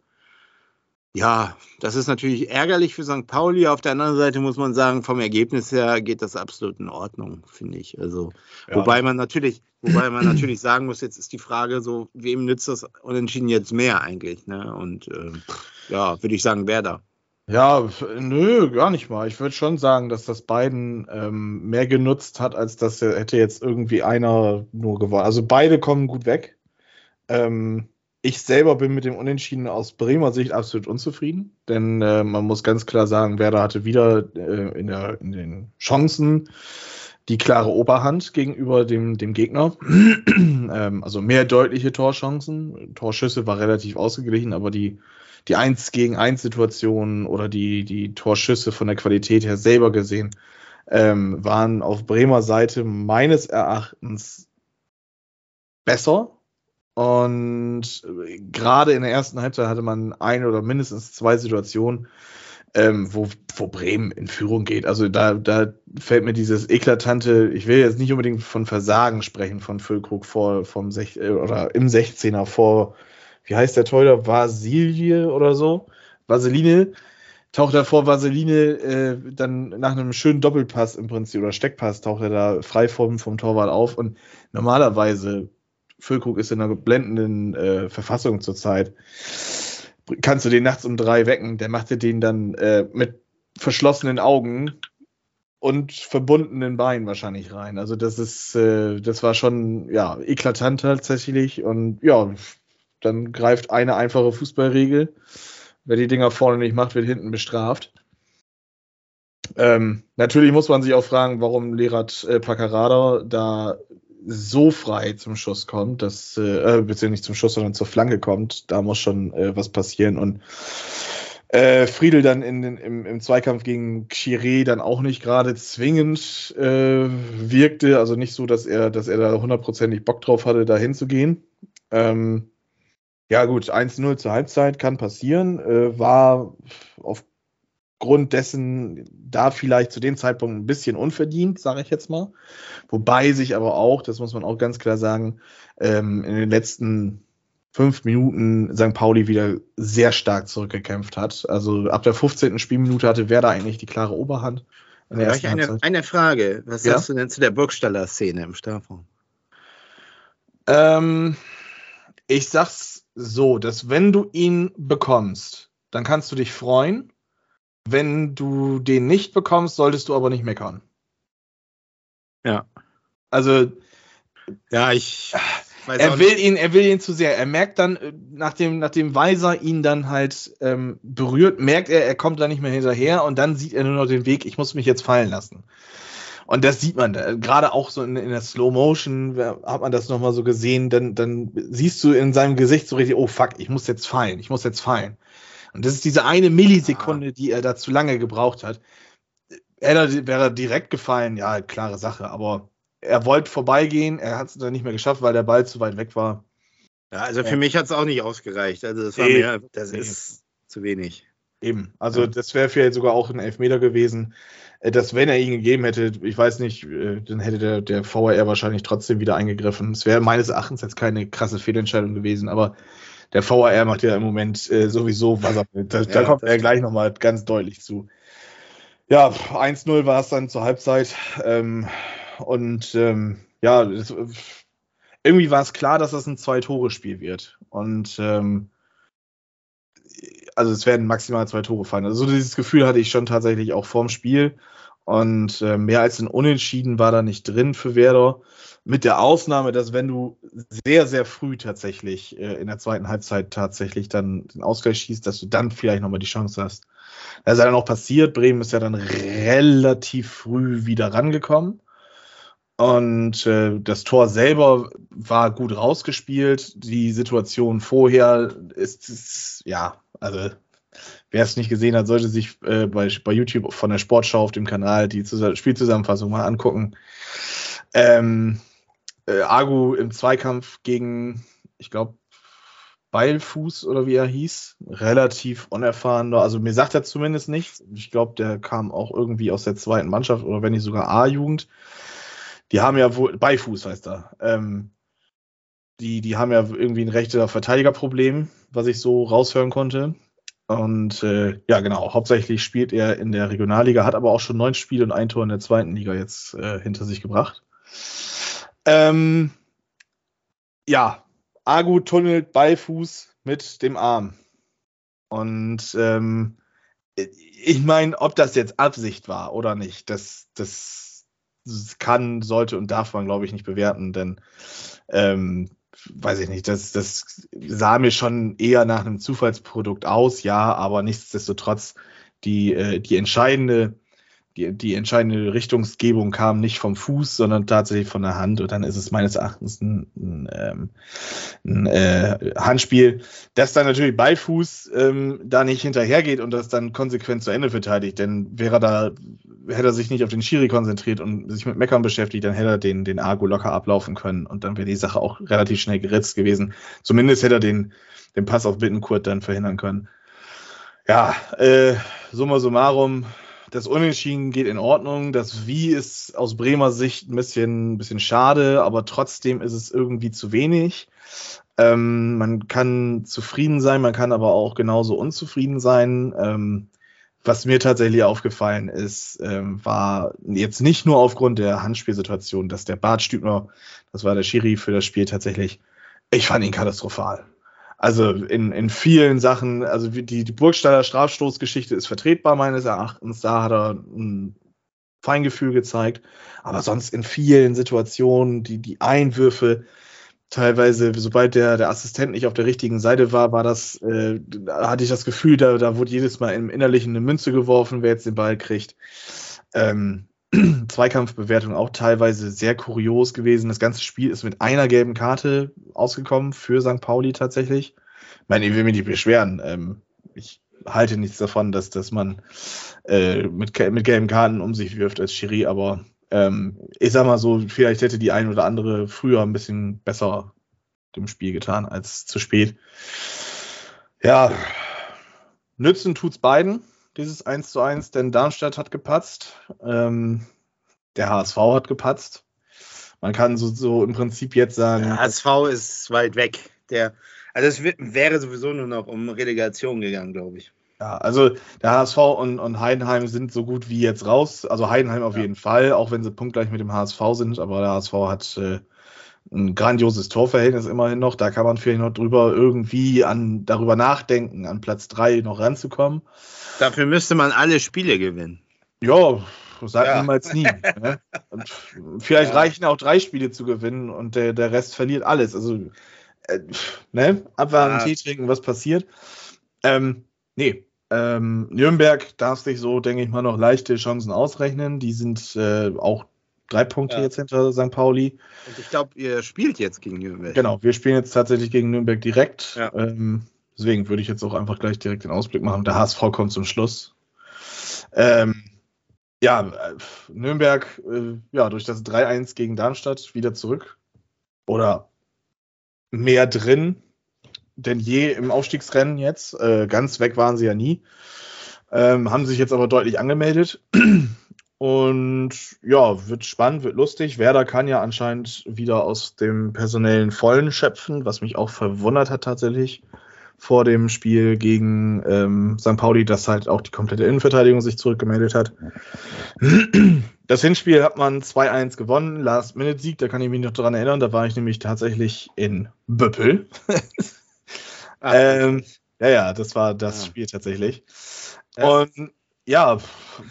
[1.13, 3.25] ja, das ist natürlich ärgerlich für St.
[3.25, 3.67] Pauli.
[3.67, 7.43] Auf der anderen Seite muss man sagen, vom Ergebnis her geht das absolut in Ordnung,
[7.51, 7.99] finde ich.
[7.99, 8.31] Also,
[8.67, 8.75] ja.
[8.75, 12.67] wobei man natürlich, wobei man natürlich sagen muss, jetzt ist die Frage so, wem nützt
[12.67, 14.45] das Unentschieden jetzt mehr eigentlich?
[14.45, 14.75] Ne?
[14.75, 15.31] Und äh,
[15.89, 17.01] ja, würde ich sagen, wer da?
[17.49, 19.27] Ja, nö, gar nicht mal.
[19.27, 23.63] Ich würde schon sagen, dass das beiden ähm, mehr genutzt hat, als dass hätte jetzt
[23.63, 25.23] irgendwie einer nur gewonnen.
[25.23, 26.57] Also beide kommen gut weg.
[27.29, 27.87] Ähm,
[28.21, 32.63] ich selber bin mit dem Unentschieden aus Bremer Sicht absolut unzufrieden, denn äh, man muss
[32.63, 36.49] ganz klar sagen, Werder hatte wieder äh, in, der, in den Chancen
[37.29, 39.75] die klare Oberhand gegenüber dem, dem Gegner.
[39.87, 42.95] ähm, also mehr deutliche Torchancen.
[42.95, 44.99] Torschüsse war relativ ausgeglichen, aber die,
[45.47, 50.31] die 1 gegen 1 Situationen oder die, die Torschüsse von der Qualität her selber gesehen
[50.89, 54.47] ähm, waren auf Bremer Seite meines Erachtens
[55.83, 56.36] besser
[56.97, 58.01] und
[58.51, 62.07] gerade in der ersten Halbzeit hatte man eine oder mindestens zwei Situationen,
[62.73, 64.87] ähm, wo, wo Bremen in Führung geht.
[64.87, 69.59] Also da, da fällt mir dieses eklatante, ich will jetzt nicht unbedingt von Versagen sprechen
[69.59, 72.95] von Füllkrug vor vom Sech äh, oder im 16er vor,
[73.43, 75.85] wie heißt der Torhüter, Vasilie oder so,
[76.25, 76.93] Vaseline,
[77.51, 82.23] taucht er vor Vaseline äh, dann nach einem schönen Doppelpass im Prinzip oder Steckpass taucht
[82.23, 83.99] er da frei vom, vom Torwart auf.
[83.99, 84.17] Und
[84.51, 85.49] normalerweise
[85.99, 88.93] Füllkrug ist in einer blendenden äh, Verfassung zurzeit.
[90.21, 91.57] Kannst du den nachts um drei wecken?
[91.57, 93.21] Der machte den dann äh, mit
[93.57, 94.79] verschlossenen Augen
[95.59, 97.77] und verbundenen Beinen wahrscheinlich rein.
[97.77, 102.33] Also das ist, äh, das war schon ja eklatant tatsächlich und ja,
[103.01, 105.13] dann greift eine einfache Fußballregel.
[105.85, 107.93] Wer die Dinger vorne nicht macht, wird hinten bestraft.
[109.55, 113.77] Ähm, natürlich muss man sich auch fragen, warum Lerat äh, Paccarada da
[114.29, 116.41] so frei zum Schuss kommt, dass, äh,
[116.81, 120.17] beziehungsweise nicht zum Schuss, sondern zur Flanke kommt, da muss schon äh, was passieren.
[120.17, 120.41] Und
[121.47, 126.53] äh, Friedel dann in den, im, im Zweikampf gegen Chiré dann auch nicht gerade zwingend
[126.57, 130.75] äh, wirkte, also nicht so, dass er, dass er da hundertprozentig Bock drauf hatte, da
[130.75, 131.43] hinzugehen.
[131.89, 132.51] Ähm,
[133.29, 135.59] ja, gut, 1-0 zur Halbzeit kann passieren.
[135.59, 136.53] Äh, war
[137.01, 137.23] auf
[137.99, 142.31] Grund dessen da vielleicht zu dem Zeitpunkt ein bisschen unverdient, sage ich jetzt mal.
[142.89, 145.39] Wobei sich aber auch, das muss man auch ganz klar sagen,
[145.79, 147.23] ähm, in den letzten
[147.71, 148.93] fünf Minuten St.
[148.93, 151.45] Pauli wieder sehr stark zurückgekämpft hat.
[151.49, 152.59] Also ab der 15.
[152.59, 154.65] Spielminute hatte Werder eigentlich die klare Oberhand.
[155.45, 156.63] eine, eine Frage.
[156.65, 156.93] Was ja?
[156.93, 159.05] sagst du denn zu der Burgstaller-Szene im Strafraum?
[160.67, 161.37] Ähm,
[162.27, 167.11] ich sag's so, dass wenn du ihn bekommst, dann kannst du dich freuen.
[167.91, 170.81] Wenn du den nicht bekommst, solltest du aber nicht meckern.
[172.45, 172.65] Ja.
[173.29, 173.71] Also.
[174.71, 175.33] Ja, ich.
[175.87, 177.37] Er will ihn, er will ihn zu sehr.
[177.37, 182.15] Er merkt dann, äh, nachdem, nachdem Weiser ihn dann halt ähm, berührt, merkt er, er
[182.15, 184.73] kommt da nicht mehr hinterher und dann sieht er nur noch den Weg, ich muss
[184.73, 185.63] mich jetzt fallen lassen.
[186.45, 187.33] Und das sieht man da.
[187.33, 191.13] gerade auch so in, in der Slow Motion, hat man das nochmal so gesehen, dann,
[191.13, 194.49] dann siehst du in seinem Gesicht so richtig, oh fuck, ich muss jetzt fallen, ich
[194.49, 195.17] muss jetzt fallen.
[195.77, 198.81] Und das ist diese eine Millisekunde, die er da zu lange gebraucht hat.
[199.79, 202.67] Er wäre direkt gefallen, ja, klare Sache, aber
[202.99, 205.95] er wollte vorbeigehen, er hat es dann nicht mehr geschafft, weil der Ball zu weit
[205.95, 206.43] weg war.
[207.13, 207.57] Ja, also für ja.
[207.57, 208.83] mich hat es auch nicht ausgereicht.
[208.85, 209.99] Also das war nee, mir, das nee.
[209.99, 211.27] ist zu wenig.
[211.61, 212.27] Eben, also ja.
[212.27, 214.33] das wäre vielleicht sogar auch ein Elfmeter gewesen.
[214.79, 218.03] Äh, dass wenn er ihn gegeben hätte, ich weiß nicht, äh, dann hätte der, der
[218.03, 219.91] VAR wahrscheinlich trotzdem wieder eingegriffen.
[219.91, 222.75] Es wäre meines Erachtens jetzt keine krasse Fehlentscheidung gewesen, aber
[223.33, 225.85] der VAR macht ja im Moment äh, sowieso, was er will.
[225.85, 228.07] Da, ja, da kommt er gleich nochmal ganz deutlich zu.
[229.09, 231.15] Ja, 1-0 war es dann zur Halbzeit.
[231.43, 231.87] Ähm,
[232.39, 234.13] und ähm, ja, das,
[235.23, 237.57] irgendwie war es klar, dass das ein Zwei-Tore-Spiel wird.
[237.69, 238.69] Und ähm,
[240.55, 242.05] also es werden maximal zwei Tore fallen.
[242.05, 244.57] Also so dieses Gefühl hatte ich schon tatsächlich auch vorm Spiel.
[245.05, 248.41] Und äh, mehr als ein Unentschieden war da nicht drin für Werder.
[248.89, 250.37] Mit der Ausnahme, dass wenn du
[250.85, 255.41] sehr, sehr früh tatsächlich äh, in der zweiten Halbzeit tatsächlich dann den Ausgleich schießt, dass
[255.41, 256.85] du dann vielleicht nochmal die Chance hast.
[257.43, 258.33] Das ist ja dann auch passiert.
[258.33, 261.81] Bremen ist ja dann relativ früh wieder rangekommen.
[262.77, 266.71] Und äh, das Tor selber war gut rausgespielt.
[266.81, 270.51] Die Situation vorher ist, ist ja, also
[271.29, 274.53] wer es nicht gesehen hat, sollte sich äh, bei, bei YouTube von der Sportschau auf
[274.53, 276.95] dem Kanal die Spielzusammenfassung mal angucken.
[277.93, 278.61] Ähm,
[279.27, 281.45] äh, Agu im Zweikampf gegen,
[281.77, 282.17] ich glaube,
[283.11, 286.33] Beilfuß oder wie er hieß, relativ unerfahren.
[286.33, 287.83] Also mir sagt er zumindest nichts.
[287.93, 291.67] Ich glaube, der kam auch irgendwie aus der zweiten Mannschaft oder wenn nicht sogar A-Jugend.
[292.71, 294.35] Die haben ja wohl, Beifuß heißt er.
[294.41, 294.91] Ähm,
[295.99, 300.15] die, die haben ja irgendwie ein rechter Verteidigerproblem, was ich so raushören konnte.
[300.67, 304.73] Und äh, ja, genau, hauptsächlich spielt er in der Regionalliga, hat aber auch schon neun
[304.73, 307.63] Spiele und ein Tor in der zweiten Liga jetzt äh, hinter sich gebracht.
[308.87, 309.51] Ähm,
[310.87, 311.25] ja,
[311.65, 314.33] Agu tunnelt Beifuß mit dem Arm.
[315.27, 316.57] Und ähm,
[317.15, 321.25] ich meine, ob das jetzt Absicht war oder nicht, das, das
[321.99, 324.39] kann, sollte und darf man, glaube ich, nicht bewerten, denn
[325.09, 325.69] ähm,
[326.09, 331.03] weiß ich nicht, das, das sah mir schon eher nach einem Zufallsprodukt aus, ja, aber
[331.03, 331.95] nichtsdestotrotz
[332.45, 333.99] die, äh, die entscheidende
[334.57, 338.59] die, die entscheidende Richtungsgebung kam nicht vom Fuß, sondern tatsächlich von der Hand.
[338.59, 340.89] Und dann ist es meines Erachtens ein, ein, ähm,
[341.63, 343.21] ein äh, Handspiel,
[343.53, 347.69] das dann natürlich bei Fuß ähm, da nicht hinterhergeht und das dann konsequent zu Ende
[347.69, 348.17] verteidigt.
[348.17, 349.11] Denn wäre da,
[349.67, 352.69] hätte er sich nicht auf den Schiri konzentriert und sich mit Meckern beschäftigt, dann hätte
[352.69, 355.99] er den, den Argo locker ablaufen können und dann wäre die Sache auch relativ schnell
[355.99, 356.73] geritzt gewesen.
[357.03, 357.93] Zumindest hätte er den,
[358.35, 360.07] den Pass auf Bittenkurt dann verhindern können.
[361.07, 361.95] Ja, äh,
[362.31, 363.25] summa summarum,
[363.71, 365.33] das Unentschieden geht in Ordnung.
[365.33, 369.91] Das Wie ist aus Bremer Sicht ein bisschen, ein bisschen schade, aber trotzdem ist es
[369.91, 371.07] irgendwie zu wenig.
[371.77, 376.33] Ähm, man kann zufrieden sein, man kann aber auch genauso unzufrieden sein.
[376.37, 376.87] Ähm,
[377.43, 382.97] was mir tatsächlich aufgefallen ist, ähm, war jetzt nicht nur aufgrund der Handspielsituation, dass der
[382.97, 383.67] Bart Stübner,
[384.11, 385.79] das war der Schiri für das Spiel tatsächlich,
[386.29, 387.45] ich fand ihn katastrophal.
[387.97, 393.41] Also in, in vielen Sachen, also die, die Burgstaller Strafstoßgeschichte ist vertretbar meines Erachtens.
[393.41, 394.55] Da hat er ein
[395.21, 396.21] Feingefühl gezeigt.
[396.63, 399.85] Aber sonst in vielen Situationen, die, die Einwürfe,
[400.49, 405.03] teilweise, sobald der, der Assistent nicht auf der richtigen Seite war, war das, äh, hatte
[405.03, 408.25] ich das Gefühl, da, da wurde jedes Mal im Innerlichen eine Münze geworfen, wer jetzt
[408.25, 408.95] den Ball kriegt.
[409.73, 410.27] Ähm,
[410.87, 413.69] Zweikampfbewertung auch teilweise sehr kurios gewesen.
[413.69, 417.01] Das ganze Spiel ist mit einer gelben Karte ausgekommen für St.
[417.01, 417.95] Pauli tatsächlich.
[418.41, 419.61] Ich meine, ich will mich nicht beschweren.
[419.63, 420.01] Ähm,
[420.33, 422.41] ich halte nichts davon, dass, dass man
[423.05, 427.37] äh, mit, mit gelben Karten um sich wirft als Schiri, aber ähm, ich sag mal
[427.37, 430.53] so, vielleicht hätte die ein oder andere früher ein bisschen besser
[431.15, 432.77] dem Spiel getan als zu spät.
[434.21, 434.51] Ja,
[435.77, 436.81] nützen tut's beiden
[437.17, 440.45] dieses 1 zu 1, denn Darmstadt hat gepatzt, ähm,
[441.15, 442.43] der HSV hat gepatzt.
[443.19, 445.03] Man kann so, so im Prinzip jetzt sagen.
[445.03, 446.59] Der HSV ist weit weg.
[446.91, 447.13] Der,
[447.53, 450.71] also es wäre sowieso nur noch um Relegation gegangen, glaube ich.
[450.99, 451.51] Ja, also
[451.81, 454.65] der HSV und, und Heidenheim sind so gut wie jetzt raus.
[454.65, 455.41] Also Heidenheim auf ja.
[455.41, 458.79] jeden Fall, auch wenn sie punktgleich mit dem HSV sind, aber der HSV hat äh,
[459.51, 461.35] ein grandioses Torverhältnis immerhin noch.
[461.35, 466.21] Da kann man vielleicht noch drüber irgendwie an darüber nachdenken, an Platz 3 noch ranzukommen.
[466.79, 468.59] Dafür müsste man alle Spiele gewinnen.
[469.01, 469.41] Ja,
[469.81, 470.21] sag ja.
[470.21, 470.63] niemals nie.
[470.63, 471.19] Ne?
[472.19, 472.59] vielleicht ja.
[472.59, 475.55] reichen auch drei Spiele zu gewinnen und der, der Rest verliert alles.
[475.55, 475.79] Also,
[476.47, 476.59] äh,
[477.11, 477.43] ne?
[477.55, 478.03] Abwarten, ja.
[478.03, 479.05] Tee trinken, was passiert.
[479.83, 480.83] Ähm, nee.
[481.09, 484.99] Ähm, Nürnberg darf sich so, denke ich mal, noch leichte Chancen ausrechnen.
[484.99, 486.25] Die sind äh, auch
[486.69, 487.23] drei Punkte ja.
[487.23, 487.91] jetzt hinter St.
[487.91, 488.37] Pauli.
[488.67, 490.55] Und ich glaube, ihr spielt jetzt gegen Nürnberg.
[490.55, 492.75] Genau, wir spielen jetzt tatsächlich gegen Nürnberg direkt.
[492.75, 492.93] Ja.
[492.93, 493.43] Ähm,
[493.77, 495.83] deswegen würde ich jetzt auch einfach gleich direkt den Ausblick machen.
[495.83, 497.15] Der HSV kommt zum Schluss.
[498.13, 498.63] Ähm,
[499.41, 499.95] ja, äh,
[500.33, 503.97] Nürnberg, äh, ja, durch das 3-1 gegen Darmstadt wieder zurück.
[504.65, 505.09] Oder
[506.11, 507.01] mehr drin
[507.77, 509.53] denn je im Aufstiegsrennen jetzt.
[509.59, 511.01] Äh, ganz weg waren sie ja nie.
[511.91, 513.81] Ähm, haben sich jetzt aber deutlich angemeldet.
[514.79, 517.37] Und ja, wird spannend, wird lustig.
[517.39, 522.43] Werder kann ja anscheinend wieder aus dem personellen Vollen schöpfen, was mich auch verwundert hat
[522.43, 523.03] tatsächlich.
[523.57, 525.97] vor dem Spiel gegen ähm, St.
[525.97, 528.73] Pauli, dass halt auch die komplette Innenverteidigung sich zurückgemeldet hat.
[530.49, 534.31] Das Hinspiel hat man 2-1 gewonnen, Last-Minute-Sieg, da kann ich mich noch dran erinnern, da
[534.31, 536.69] war ich nämlich tatsächlich in Böppel.
[538.21, 538.85] Ach, ähm,
[539.19, 540.27] ja, ja, das war das ja.
[540.27, 541.03] Spiel tatsächlich.
[541.75, 542.31] Und
[542.67, 542.97] ja,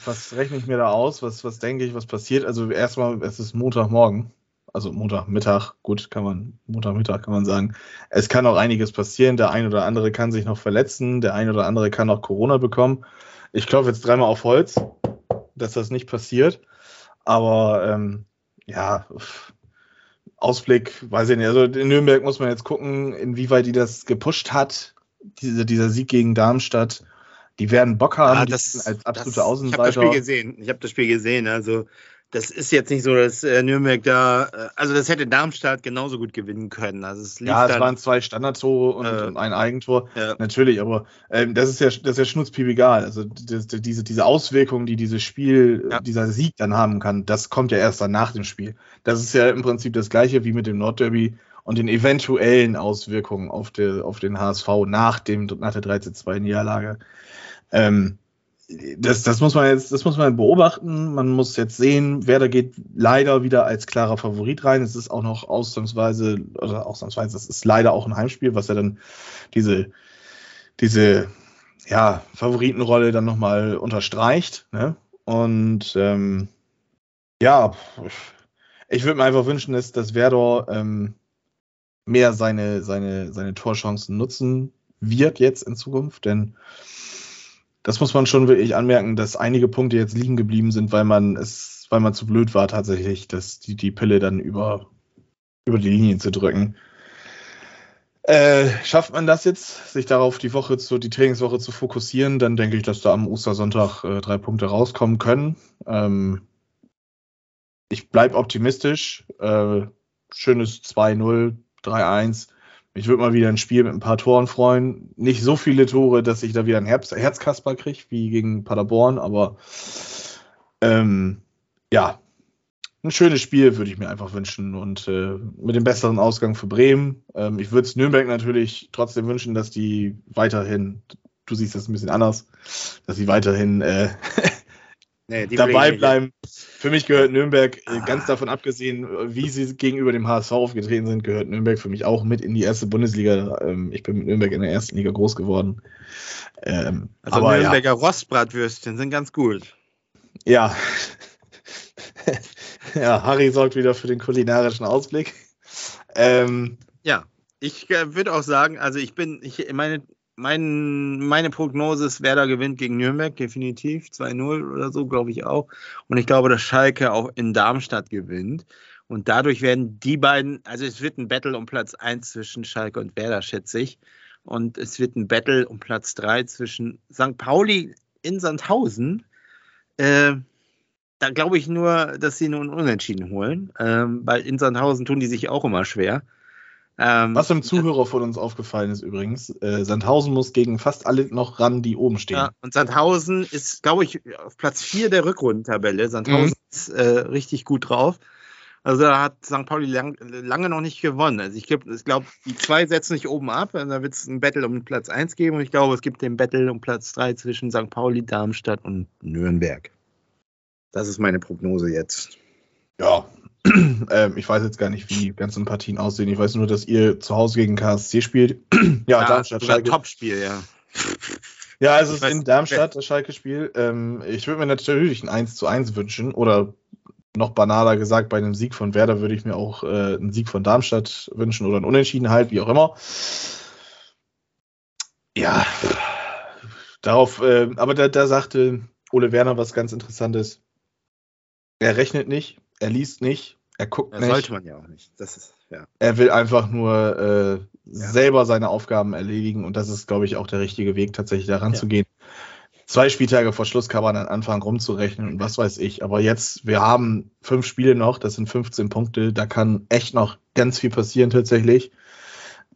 [0.04, 1.22] was rechne ich mir da aus?
[1.22, 2.44] Was, was denke ich, was passiert?
[2.44, 4.30] Also erstmal, es ist Montagmorgen
[4.76, 7.74] also Montagmittag, gut, kann man, Montagmittag kann man sagen.
[8.10, 9.38] Es kann auch einiges passieren.
[9.38, 12.58] Der ein oder andere kann sich noch verletzen, der ein oder andere kann auch Corona
[12.58, 13.06] bekommen.
[13.54, 14.78] Ich klopfe jetzt dreimal auf Holz,
[15.54, 16.60] dass das nicht passiert.
[17.24, 18.26] Aber ähm,
[18.66, 19.06] ja,
[20.36, 21.46] Ausblick, weiß ich nicht.
[21.46, 24.94] Also in Nürnberg muss man jetzt gucken, inwieweit die das gepusht hat,
[25.40, 27.02] diese, dieser Sieg gegen Darmstadt.
[27.58, 29.88] Die werden Bock haben, ja, das, als absolute das, Außenseiter.
[29.88, 30.56] Ich habe das Spiel gesehen.
[30.58, 31.48] Ich habe das Spiel gesehen.
[31.48, 31.86] Also
[32.32, 36.18] das ist jetzt nicht so, dass äh, Nürnberg da, äh, also das hätte Darmstadt genauso
[36.18, 37.04] gut gewinnen können.
[37.04, 40.34] Also es ja, es dann, waren zwei Standardtore und, äh, und ein Eigentor, ja.
[40.38, 43.04] natürlich, aber ähm, das ist ja das ist ja schnutzpiep egal.
[43.04, 46.00] Also das, diese, diese Auswirkungen, die dieses Spiel, ja.
[46.00, 48.74] dieser Sieg dann haben kann, das kommt ja erst dann nach dem Spiel.
[49.04, 53.50] Das ist ja im Prinzip das gleiche wie mit dem Nordderby und den eventuellen Auswirkungen
[53.50, 56.98] auf, der, auf den HSV nach, dem, nach der 13-2-Niederlage.
[57.72, 58.18] Ähm,
[58.98, 61.14] das, das muss man jetzt, das muss man beobachten.
[61.14, 64.82] Man muss jetzt sehen, wer da geht leider wieder als klarer Favorit rein.
[64.82, 68.74] Es ist auch noch ausnahmsweise, oder ausnahmsweise, das ist leider auch ein Heimspiel, was ja
[68.74, 68.98] dann
[69.54, 69.90] diese,
[70.80, 71.28] diese,
[71.88, 74.66] ja, Favoritenrolle dann nochmal unterstreicht.
[74.72, 74.96] Ne?
[75.24, 76.48] Und ähm,
[77.40, 77.72] ja,
[78.88, 81.14] ich würde mir einfach wünschen, dass, dass Werder ähm,
[82.04, 86.56] mehr seine, seine, seine Torchancen nutzen wird jetzt in Zukunft, denn
[87.86, 91.36] das muss man schon wirklich anmerken, dass einige Punkte jetzt liegen geblieben sind, weil man
[91.36, 94.90] es, weil man zu blöd war tatsächlich, dass die, die Pille dann über,
[95.66, 96.74] über die Linien zu drücken.
[98.24, 102.56] Äh, schafft man das jetzt, sich darauf die Woche zu, die Trainingswoche zu fokussieren, dann
[102.56, 105.54] denke ich, dass da am Ostersonntag äh, drei Punkte rauskommen können.
[105.86, 106.42] Ähm,
[107.88, 109.24] ich bleibe optimistisch.
[109.38, 109.82] Äh,
[110.32, 112.48] schönes 2-0, 3-1
[112.96, 115.10] ich würde mal wieder ein Spiel mit ein paar Toren freuen.
[115.16, 119.18] Nicht so viele Tore, dass ich da wieder ein Herz Herzkasper kriege, wie gegen Paderborn,
[119.18, 119.56] aber
[120.80, 121.42] ähm,
[121.92, 122.20] ja,
[123.04, 126.66] ein schönes Spiel würde ich mir einfach wünschen und äh, mit dem besseren Ausgang für
[126.66, 127.22] Bremen.
[127.34, 131.02] Ähm, ich würde es Nürnberg natürlich trotzdem wünschen, dass die weiterhin,
[131.44, 132.48] du siehst das ein bisschen anders,
[133.06, 134.08] dass sie weiterhin äh,
[135.28, 136.32] nee, dabei bleiben.
[136.46, 138.28] Für mich gehört Nürnberg, äh, ganz ah.
[138.28, 142.40] davon abgesehen, wie sie gegenüber dem HSV aufgetreten sind, gehört Nürnberg für mich auch mit
[142.40, 143.58] in die erste Bundesliga.
[143.60, 145.82] Ähm, ich bin mit Nürnberg in der ersten Liga groß geworden.
[146.62, 147.92] Ähm, also aber, Nürnberger ja.
[147.92, 149.76] Rostbratwürstchen sind ganz gut.
[150.44, 150.74] Ja.
[152.94, 155.34] ja, Harry sorgt wieder für den kulinarischen Ausblick.
[156.14, 157.24] Ähm, ja,
[157.60, 160.02] ich äh, würde auch sagen, also ich bin, ich meine,
[160.36, 164.06] mein, meine Prognose ist, Werder gewinnt gegen Nürnberg, definitiv.
[164.06, 165.68] 2-0 oder so, glaube ich auch.
[166.08, 168.66] Und ich glaube, dass Schalke auch in Darmstadt gewinnt.
[169.08, 173.00] Und dadurch werden die beiden, also es wird ein Battle um Platz 1 zwischen Schalke
[173.00, 173.98] und Werder, schätze ich.
[174.44, 177.38] Und es wird ein Battle um Platz 3 zwischen St.
[177.38, 179.24] Pauli in Sandhausen.
[179.96, 180.34] Äh,
[181.18, 185.26] da glaube ich nur, dass sie einen Unentschieden holen, ähm, weil in Sandhausen tun die
[185.26, 186.22] sich auch immer schwer.
[186.98, 191.26] Ähm, Was im Zuhörer von uns aufgefallen ist übrigens, äh, Sandhausen muss gegen fast alle
[191.26, 192.38] noch ran, die oben stehen.
[192.38, 196.08] Ja, und Sandhausen ist, glaube ich, auf Platz 4 der Rückrundentabelle.
[196.08, 196.70] Sandhausen mhm.
[196.70, 198.18] ist äh, richtig gut drauf.
[198.82, 199.66] Also da hat St.
[199.66, 201.40] Pauli lang, lange noch nicht gewonnen.
[201.40, 203.74] Also ich glaube, glaub, die zwei setzen sich oben ab.
[203.74, 205.56] Und da wird es ein Battle um Platz 1 geben.
[205.56, 207.90] Und ich glaube, es gibt den Battle um Platz 3 zwischen St.
[207.90, 209.90] Pauli, Darmstadt und Nürnberg.
[210.92, 212.38] Das ist meine Prognose jetzt.
[213.00, 213.26] Ja,
[214.10, 216.28] ähm, ich weiß jetzt gar nicht, wie die ganzen Partien aussehen.
[216.28, 218.60] Ich weiß nur, dass ihr zu Hause gegen KSC spielt.
[219.06, 219.64] ja, ja Darmstadt.
[219.64, 219.90] Schalke.
[219.90, 220.62] Top-Spiel, ja.
[221.78, 223.70] Ja, es ist in Darmstadt das Schalke-Spiel.
[223.74, 226.32] Ähm, ich würde mir natürlich ein 1 zu 1 wünschen.
[226.32, 226.72] Oder
[227.36, 230.48] noch banaler gesagt, bei einem Sieg von Werder würde ich mir auch äh, einen Sieg
[230.48, 232.94] von Darmstadt wünschen oder einen Unentschieden halt, wie auch immer.
[235.36, 235.66] Ja,
[237.02, 238.80] darauf, äh, aber da, da sagte
[239.12, 240.62] Ole Werner was ganz Interessantes.
[241.78, 244.30] Er rechnet nicht, er liest nicht, er guckt das nicht.
[244.30, 245.12] Sollte man ja auch nicht.
[245.18, 245.86] Das ist, ja.
[245.98, 247.58] Er will einfach nur äh, ja.
[247.84, 251.72] selber seine Aufgaben erledigen und das ist, glaube ich, auch der richtige Weg, tatsächlich daran
[251.72, 251.78] ja.
[251.78, 252.06] zu gehen.
[252.86, 256.04] Zwei Spieltage vor Schluss kann man dann anfangen rumzurechnen und was weiß ich.
[256.04, 260.38] Aber jetzt, wir haben fünf Spiele noch, das sind 15 Punkte, da kann echt noch
[260.54, 261.90] ganz viel passieren tatsächlich.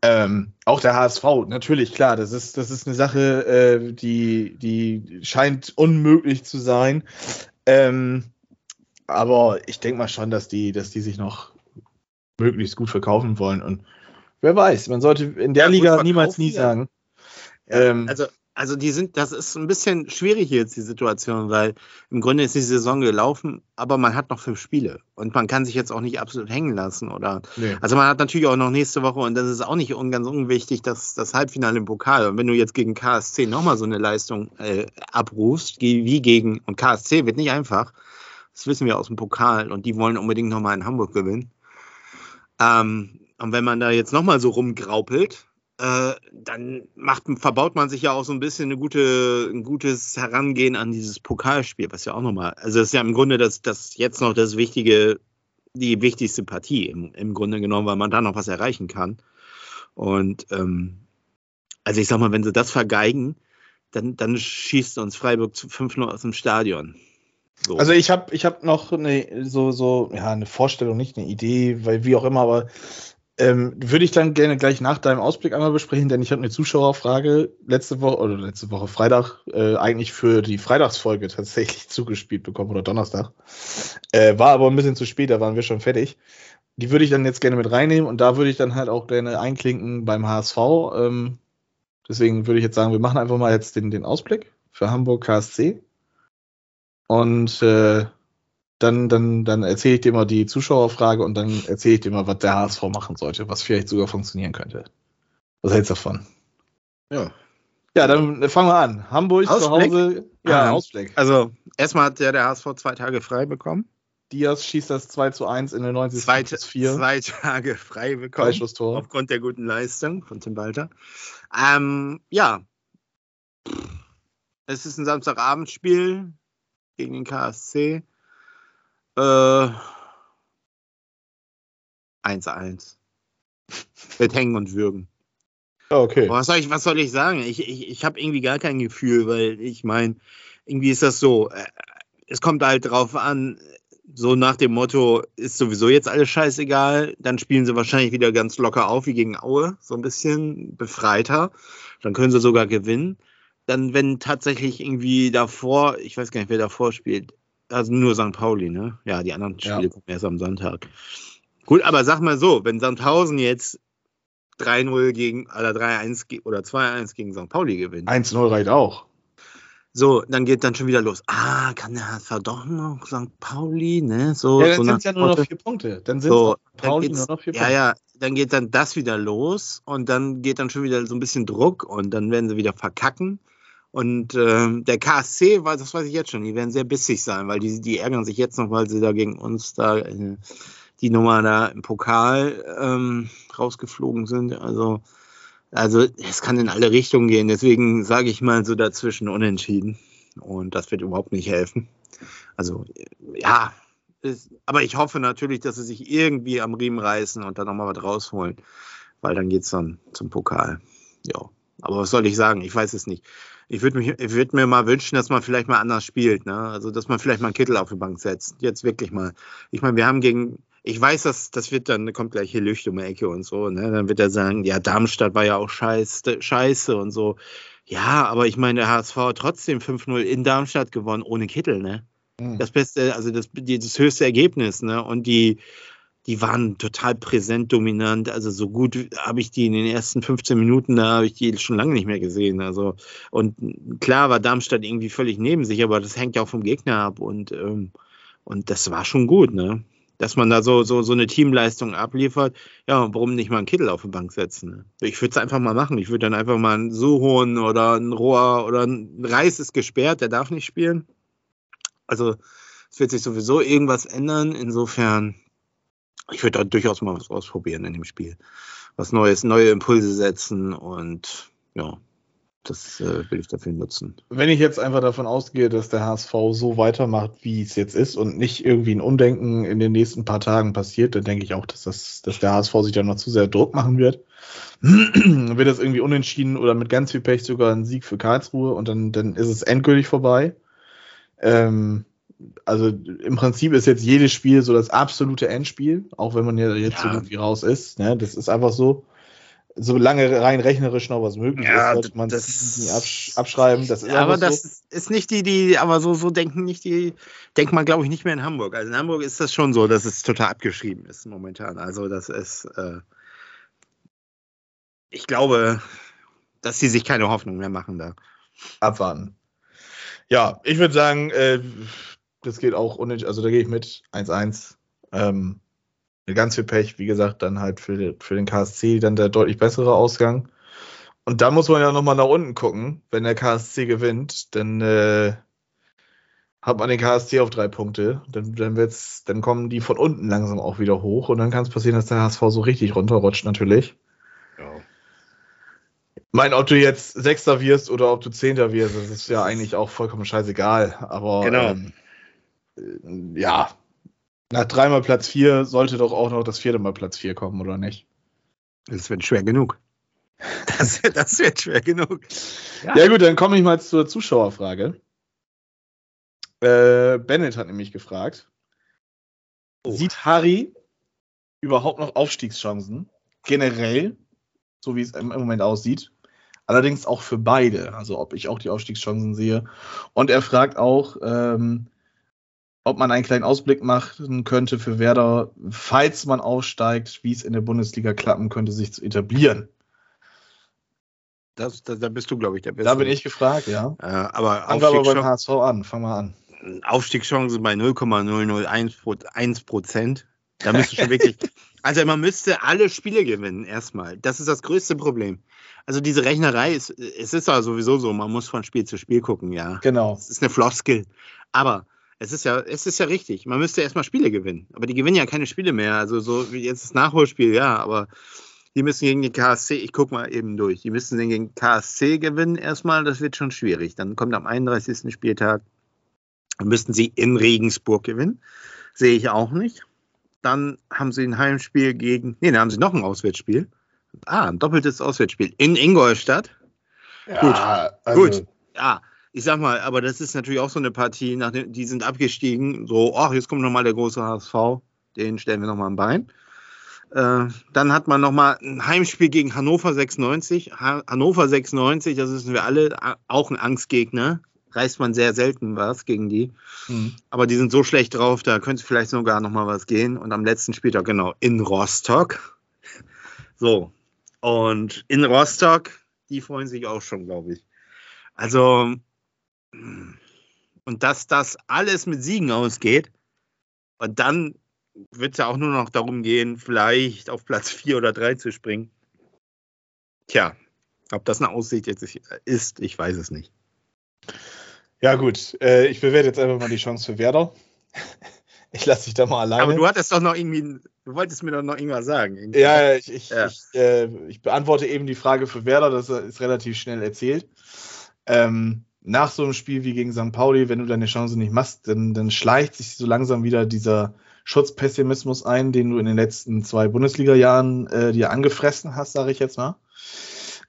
[0.03, 5.21] Ähm, auch der HSV, natürlich, klar, das ist, das ist eine Sache, äh, die, die
[5.23, 7.05] scheint unmöglich zu sein.
[7.67, 8.25] Ähm,
[9.11, 11.53] aber ich denke mal schon, dass die, dass die sich noch
[12.38, 13.62] möglichst gut verkaufen wollen.
[13.62, 13.83] Und
[14.40, 16.88] wer weiß, man sollte in der ja, Liga niemals nie sagen.
[17.68, 21.75] Ähm, Also, also die sind, das ist ein bisschen schwierig jetzt, die Situation, weil
[22.11, 25.64] im Grunde ist die Saison gelaufen, aber man hat noch fünf Spiele und man kann
[25.64, 27.11] sich jetzt auch nicht absolut hängen lassen.
[27.11, 27.77] Oder nee.
[27.81, 30.27] also man hat natürlich auch noch nächste Woche und das ist auch nicht un, ganz
[30.27, 32.27] unwichtig, dass das Halbfinale im Pokal.
[32.27, 36.77] Und wenn du jetzt gegen KSC nochmal so eine Leistung äh, abrufst, wie gegen, und
[36.77, 37.92] KSC wird nicht einfach,
[38.61, 41.51] das wissen wir aus dem Pokal und die wollen unbedingt nochmal in Hamburg gewinnen.
[42.61, 45.46] Ähm, und wenn man da jetzt nochmal so rumgraupelt,
[45.79, 50.18] äh, dann macht, verbaut man sich ja auch so ein bisschen eine gute, ein gutes
[50.18, 53.62] Herangehen an dieses Pokalspiel, was ja auch nochmal, also das ist ja im Grunde das,
[53.62, 55.20] das jetzt noch das wichtige,
[55.73, 59.16] die wichtigste Partie im, im Grunde genommen, weil man da noch was erreichen kann.
[59.94, 60.99] Und ähm,
[61.83, 63.37] also ich sag mal, wenn sie das vergeigen,
[63.90, 66.94] dann, dann schießt uns Freiburg zu 5-0 aus dem Stadion.
[67.67, 67.77] So.
[67.77, 71.85] Also ich habe ich hab noch eine, so, so, ja, eine Vorstellung, nicht eine Idee,
[71.85, 72.67] weil wie auch immer, aber
[73.41, 76.51] ähm, würde ich dann gerne gleich nach deinem Ausblick einmal besprechen, denn ich habe eine
[76.51, 82.71] Zuschauerfrage letzte Woche oder letzte Woche Freitag äh, eigentlich für die Freitagsfolge tatsächlich zugespielt bekommen
[82.71, 83.33] oder Donnerstag.
[84.13, 86.19] Äh, war aber ein bisschen zu spät, da waren wir schon fertig.
[86.77, 89.07] Die würde ich dann jetzt gerne mit reinnehmen und da würde ich dann halt auch
[89.07, 90.59] gerne einklinken beim HSV.
[90.97, 91.39] Ähm,
[92.09, 95.25] deswegen würde ich jetzt sagen, wir machen einfach mal jetzt den, den Ausblick für Hamburg
[95.25, 95.83] KSC.
[97.11, 98.07] Und äh,
[98.79, 102.29] dann, dann, dann erzähle ich dir mal die Zuschauerfrage und dann erzähle ich dir mal,
[102.29, 104.85] was der HSV machen sollte, was vielleicht sogar funktionieren könnte.
[105.61, 106.25] Was hältst du davon?
[107.12, 107.33] ja.
[107.96, 109.11] Ja, dann fangen wir an.
[109.11, 109.90] Hamburg zu Ausblick?
[109.92, 110.31] Hause.
[110.46, 110.70] Ja, Ah.
[110.70, 111.11] Ausblick.
[111.16, 113.88] Also erstmal hat ja der HSV zwei Tage frei bekommen.
[114.31, 116.23] Diaz schießt das 2 zu 1 in der 90.
[116.23, 116.94] Zwei, plus 4.
[116.94, 118.53] zwei Tage frei bekommen.
[118.53, 118.99] Freistoßtor.
[118.99, 120.90] Aufgrund der guten Leistung von Tim Walter.
[121.53, 122.61] Ähm, ja.
[124.66, 126.33] Es ist ein Samstagabendspiel
[127.01, 128.03] gegen den KSC.
[129.17, 129.69] Äh,
[132.23, 132.97] 1-1.
[134.19, 135.09] Mit Hängen und Würgen.
[135.91, 136.29] Ja, okay.
[136.29, 137.41] Was soll ich, was soll ich sagen?
[137.41, 140.17] Ich, ich, ich habe irgendwie gar kein Gefühl, weil ich meine,
[140.67, 141.49] irgendwie ist das so.
[141.51, 141.65] äh,
[142.27, 143.59] Es kommt halt drauf an,
[144.15, 148.59] so nach dem Motto, ist sowieso jetzt alles scheißegal, dann spielen sie wahrscheinlich wieder ganz
[148.59, 151.51] locker auf wie gegen Aue, so ein bisschen befreiter.
[152.03, 153.17] Dann können sie sogar gewinnen.
[153.71, 157.33] Dann, wenn tatsächlich irgendwie davor, ich weiß gar nicht, wer davor spielt,
[157.69, 158.33] also nur St.
[158.33, 158.99] Pauli, ne?
[159.05, 159.75] Ja, die anderen Ja.
[159.77, 160.89] Spiele kommen erst am Sonntag.
[161.67, 163.79] Gut, aber sag mal so, wenn Sandhausen jetzt
[164.59, 167.49] 3-0 gegen, oder 3-1 ge- oder 2-1 gegen St.
[167.49, 168.09] Pauli gewinnt.
[168.09, 169.07] 1-0 reicht auch.
[169.93, 171.23] So, dann geht dann schon wieder los.
[171.29, 173.39] Ah, kann der HSV doch noch St.
[173.39, 174.35] Pauli, ne?
[174.35, 176.01] So, Ja, dann so sind es ja nur noch vier Punkte.
[176.03, 177.75] Dann sind So, es Pauli nur noch vier Ja, Punkte.
[177.75, 181.21] ja, dann geht dann das wieder los und dann geht dann schon wieder so ein
[181.21, 183.39] bisschen Druck und dann werden sie wieder verkacken.
[183.92, 187.59] Und ähm, der KSC, das weiß ich jetzt schon, die werden sehr bissig sein, weil
[187.59, 190.37] die, die ärgern sich jetzt noch, weil sie da gegen uns da äh,
[191.00, 194.53] die Nummer da im Pokal ähm, rausgeflogen sind.
[194.53, 195.00] Also,
[195.72, 197.48] also es kann in alle Richtungen gehen.
[197.48, 199.98] Deswegen sage ich mal so dazwischen unentschieden.
[200.38, 201.88] Und das wird überhaupt nicht helfen.
[202.57, 203.05] Also, äh,
[203.40, 203.72] ja,
[204.22, 207.94] ist, aber ich hoffe natürlich, dass sie sich irgendwie am Riemen reißen und dann nochmal
[207.94, 208.57] was rausholen,
[209.20, 210.81] weil dann geht es dann zum Pokal.
[211.26, 211.48] Ja,
[211.81, 212.61] aber was soll ich sagen?
[212.61, 213.24] Ich weiß es nicht.
[213.73, 216.45] Ich würde würd mir mal wünschen, dass man vielleicht mal anders spielt.
[216.45, 216.57] Ne?
[216.57, 218.57] Also, dass man vielleicht mal einen Kittel auf die Bank setzt.
[218.59, 219.33] Jetzt wirklich mal.
[219.71, 222.89] Ich meine, wir haben gegen, ich weiß, dass das wird dann, kommt gleich hier Lücht
[222.89, 223.71] um die Ecke und so.
[223.71, 223.89] Ne?
[223.93, 227.37] Dann wird er sagen, ja, Darmstadt war ja auch scheiße, scheiße und so.
[227.85, 232.05] Ja, aber ich meine, der HSV hat trotzdem 5-0 in Darmstadt gewonnen, ohne Kittel, ne?
[232.41, 232.59] Hm.
[232.59, 235.05] das beste, also das, das höchste Ergebnis, ne?
[235.05, 235.59] Und die,
[236.31, 238.31] die waren total präsent, dominant.
[238.31, 241.59] Also so gut habe ich die in den ersten 15 Minuten, da habe ich die
[241.59, 242.61] schon lange nicht mehr gesehen.
[242.61, 242.95] Also
[243.33, 243.57] und
[243.99, 247.19] klar war Darmstadt irgendwie völlig neben sich, aber das hängt ja auch vom Gegner ab
[247.19, 247.90] und ähm,
[248.45, 249.83] und das war schon gut, ne?
[250.19, 253.88] Dass man da so, so, so eine Teamleistung abliefert, ja, warum nicht mal einen Kittel
[253.88, 254.71] auf die Bank setzen?
[254.71, 254.85] Ne?
[255.01, 255.99] Ich würde es einfach mal machen.
[255.99, 260.21] Ich würde dann einfach mal einen Suhon oder ein Rohr oder ein Reis ist gesperrt,
[260.21, 261.09] der darf nicht spielen.
[262.07, 262.37] Also
[262.88, 264.53] es wird sich sowieso irgendwas ändern.
[264.53, 265.35] Insofern,
[266.33, 268.37] ich würde da durchaus mal was ausprobieren in dem Spiel.
[268.97, 271.99] Was Neues, neue Impulse setzen und ja,
[272.64, 274.16] das äh, will ich dafür nutzen.
[274.29, 278.16] Wenn ich jetzt einfach davon ausgehe, dass der HSV so weitermacht, wie es jetzt ist
[278.16, 281.64] und nicht irgendwie ein Umdenken in den nächsten paar Tagen passiert, dann denke ich auch,
[281.64, 284.25] dass, das, dass der HSV sich dann noch zu sehr Druck machen wird.
[284.83, 288.89] Wird das irgendwie unentschieden oder mit ganz viel Pech sogar ein Sieg für Karlsruhe und
[288.89, 290.55] dann, dann ist es endgültig vorbei.
[291.41, 292.05] Ähm,
[292.64, 296.74] also im Prinzip ist jetzt jedes Spiel so das absolute Endspiel, auch wenn man ja
[296.74, 297.12] jetzt Ja.
[297.12, 297.99] so gut wie raus ist.
[297.99, 298.16] Ne?
[298.16, 299.05] Das ist einfach so.
[299.76, 303.86] Solange rein rechnerisch noch was möglich Ja, ist, sollte man das- es nie absch abschreiben.
[303.86, 304.68] Das ist aber das so.
[304.97, 307.14] ist nicht die, die, aber so, so denken nicht die,
[307.57, 308.74] denkt man, glaube ich, nicht mehr in Hamburg.
[308.74, 311.78] Also in Hamburg ist das schon so, dass es total abgeschrieben ist momentan.
[311.78, 312.99] Also das ist, äh,
[315.11, 315.80] ich glaube,
[316.62, 318.14] dass sie sich keine Hoffnung mehr machen da.
[318.80, 319.36] Abwarten.
[320.28, 321.61] Ja, ich würde sagen, äh,
[322.43, 323.28] das geht auch unentschieden.
[323.28, 324.76] Also da gehe ich mit 1-1.
[325.12, 325.61] Ähm,
[326.34, 329.95] ganz viel Pech, wie gesagt, dann halt für, für den KSC dann der deutlich bessere
[329.95, 330.49] Ausgang.
[331.24, 335.34] Und da muss man ja nochmal nach unten gucken, wenn der KSC gewinnt, dann äh,
[336.62, 340.28] hat man den KSC auf drei Punkte, dann, dann, wird's, dann kommen die von unten
[340.28, 343.45] langsam auch wieder hoch und dann kann es passieren, dass der HSV so richtig runterrutscht
[343.45, 343.95] natürlich.
[344.59, 344.70] Ja.
[346.32, 349.74] Mein, ob du jetzt Sechster wirst oder ob du Zehnter wirst, das ist ja eigentlich
[349.74, 350.97] auch vollkommen scheißegal.
[351.09, 351.70] Aber genau.
[351.70, 352.10] ähm, äh,
[353.35, 353.70] ja,
[354.53, 357.78] nach dreimal Platz vier sollte doch auch noch das vierte Mal Platz vier kommen, oder
[357.78, 358.07] nicht?
[358.87, 359.78] Das wird schwer genug.
[360.78, 362.22] Das, das wird schwer genug.
[362.83, 362.97] Ja.
[362.97, 364.99] ja, gut, dann komme ich mal zur Zuschauerfrage.
[366.61, 368.49] Äh, Bennett hat nämlich gefragt:
[369.85, 369.91] oh.
[369.91, 370.72] Sieht Harry
[371.61, 373.11] überhaupt noch Aufstiegschancen?
[373.45, 374.16] Generell,
[374.81, 376.11] so wie es im Moment aussieht.
[376.66, 377.95] Allerdings auch für beide.
[377.95, 379.64] Also, ob ich auch die Aufstiegschancen sehe.
[380.14, 381.89] Und er fragt auch, ähm,
[382.85, 387.53] ob man einen kleinen Ausblick machen könnte für Werder, falls man aufsteigt, wie es in
[387.53, 389.68] der Bundesliga klappen könnte, sich zu etablieren.
[391.57, 392.89] Das, das, da bist du, glaube ich, der Beste.
[392.89, 393.95] Da bin ich gefragt, ja.
[394.01, 395.85] Äh, aber Fangen wir aber beim HSV an.
[395.85, 396.35] Fangen wir an.
[396.85, 400.26] Aufstiegschancen bei 0,001 Prozent.
[400.59, 401.37] Da müsste schon wirklich.
[401.83, 404.18] Also man müsste alle Spiele gewinnen erstmal.
[404.18, 405.39] Das ist das größte Problem.
[405.87, 409.22] Also diese Rechnerei ist, es ist ja sowieso so, man muss von Spiel zu Spiel
[409.22, 409.78] gucken, ja.
[409.78, 410.12] Genau.
[410.12, 411.07] Es ist eine Floskel.
[411.53, 411.87] Aber
[412.21, 413.47] es ist ja, es ist ja richtig.
[413.47, 414.66] Man müsste erstmal Spiele gewinnen.
[414.75, 415.95] Aber die gewinnen ja keine Spiele mehr.
[415.95, 418.09] Also so wie jetzt das Nachholspiel, ja, aber
[418.77, 422.57] die müssen gegen die KSC, ich gucke mal eben durch, die müssen gegen KSC gewinnen
[422.57, 423.95] erstmal, das wird schon schwierig.
[423.95, 425.11] Dann kommt am 31.
[425.12, 425.62] Spieltag,
[426.62, 428.43] müssten sie in Regensburg gewinnen.
[428.93, 429.87] Sehe ich auch nicht.
[430.43, 433.66] Dann haben sie ein Heimspiel gegen, nee, dann haben sie noch ein Auswärtsspiel.
[434.27, 436.51] Ah, ein doppeltes Auswärtsspiel in Ingolstadt.
[437.27, 437.57] Ja, gut,
[438.05, 438.47] also gut.
[438.77, 439.01] Ja,
[439.33, 442.87] ich sag mal, aber das ist natürlich auch so eine Partie, nachdem, die sind abgestiegen.
[442.87, 444.83] So, ach, jetzt kommt nochmal der große HSV,
[445.16, 446.28] den stellen wir nochmal am Bein.
[447.11, 450.72] Äh, dann hat man nochmal ein Heimspiel gegen Hannover 96.
[450.72, 452.97] Ha Hannover 96, das wissen wir alle,
[453.28, 454.41] auch ein Angstgegner.
[454.72, 456.53] Reißt man sehr selten was gegen die.
[456.87, 457.16] Mhm.
[457.28, 460.16] Aber die sind so schlecht drauf, da könnte vielleicht sogar nochmal was gehen.
[460.16, 462.61] Und am letzten Spieltag, genau, in Rostock.
[463.57, 463.93] So.
[464.41, 465.91] Und in Rostock,
[466.31, 467.64] die freuen sich auch schon, glaube ich.
[468.35, 468.95] Also,
[469.73, 473.11] und dass das alles mit Siegen ausgeht
[473.99, 474.55] und dann
[475.11, 478.53] wird es ja auch nur noch darum gehen, vielleicht auf Platz 4 oder 3 zu
[478.53, 478.91] springen.
[480.27, 480.57] Tja,
[481.12, 482.05] ob das eine Aussicht jetzt
[482.45, 483.53] ist, ich weiß es nicht.
[485.01, 485.57] Ja, gut.
[485.62, 487.53] Äh, ich bewerte jetzt einfach mal die Chance für Werder.
[488.73, 489.64] Ich lasse dich da mal alleine.
[489.64, 492.37] Aber du hattest doch noch irgendwie, du wolltest mir doch noch irgendwas sagen.
[492.37, 492.61] Irgendwie.
[492.61, 493.47] Ja, ich, ich, ja.
[493.47, 497.49] Ich, äh, ich, beantworte eben die Frage für Werder, das ist relativ schnell erzählt.
[498.27, 500.32] Ähm, nach so einem Spiel wie gegen St.
[500.32, 504.14] Pauli, wenn du deine Chance nicht machst, dann, dann schleicht sich so langsam wieder dieser
[504.44, 509.38] Schutzpessimismus ein, den du in den letzten zwei Bundesliga-Jahren äh, dir angefressen hast, sage ich
[509.38, 509.76] jetzt mal.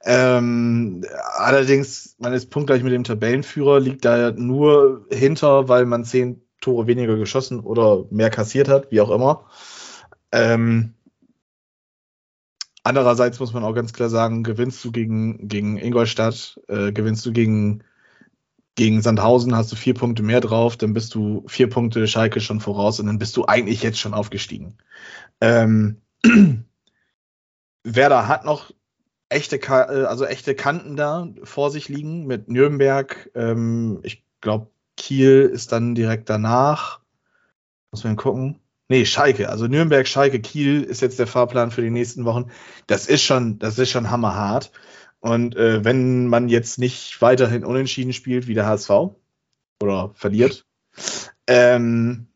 [0.04, 1.04] Ähm,
[1.36, 6.86] allerdings, man ist punktgleich mit dem Tabellenführer, liegt da nur hinter, weil man zehn Tore
[6.86, 9.46] weniger geschossen oder mehr kassiert hat, wie auch immer.
[10.32, 10.94] Ähm,
[12.82, 17.32] andererseits muss man auch ganz klar sagen, gewinnst du gegen, gegen Ingolstadt, äh, gewinnst du
[17.32, 17.84] gegen
[18.74, 22.60] gegen Sandhausen hast du vier Punkte mehr drauf, dann bist du vier Punkte Schalke schon
[22.60, 24.78] voraus und dann bist du eigentlich jetzt schon aufgestiegen.
[25.40, 26.00] Ähm,
[27.84, 28.70] Werder hat noch
[29.28, 33.30] echte, äh, also echte Kanten da vor sich liegen mit Nürnberg.
[33.34, 37.00] Ähm, ich glaube, Kiel ist dann direkt danach.
[37.90, 38.58] Muss man gucken.
[38.88, 39.48] Nee, Schalke.
[39.48, 42.50] Also Nürnberg, Schalke, Kiel ist jetzt der Fahrplan für die nächsten Wochen.
[42.86, 44.70] Das ist schon, das ist schon hammerhart.
[45.22, 48.90] Und äh, wenn man jetzt nicht weiterhin unentschieden spielt wie der HSV
[49.80, 50.66] oder verliert,
[51.46, 52.26] ähm,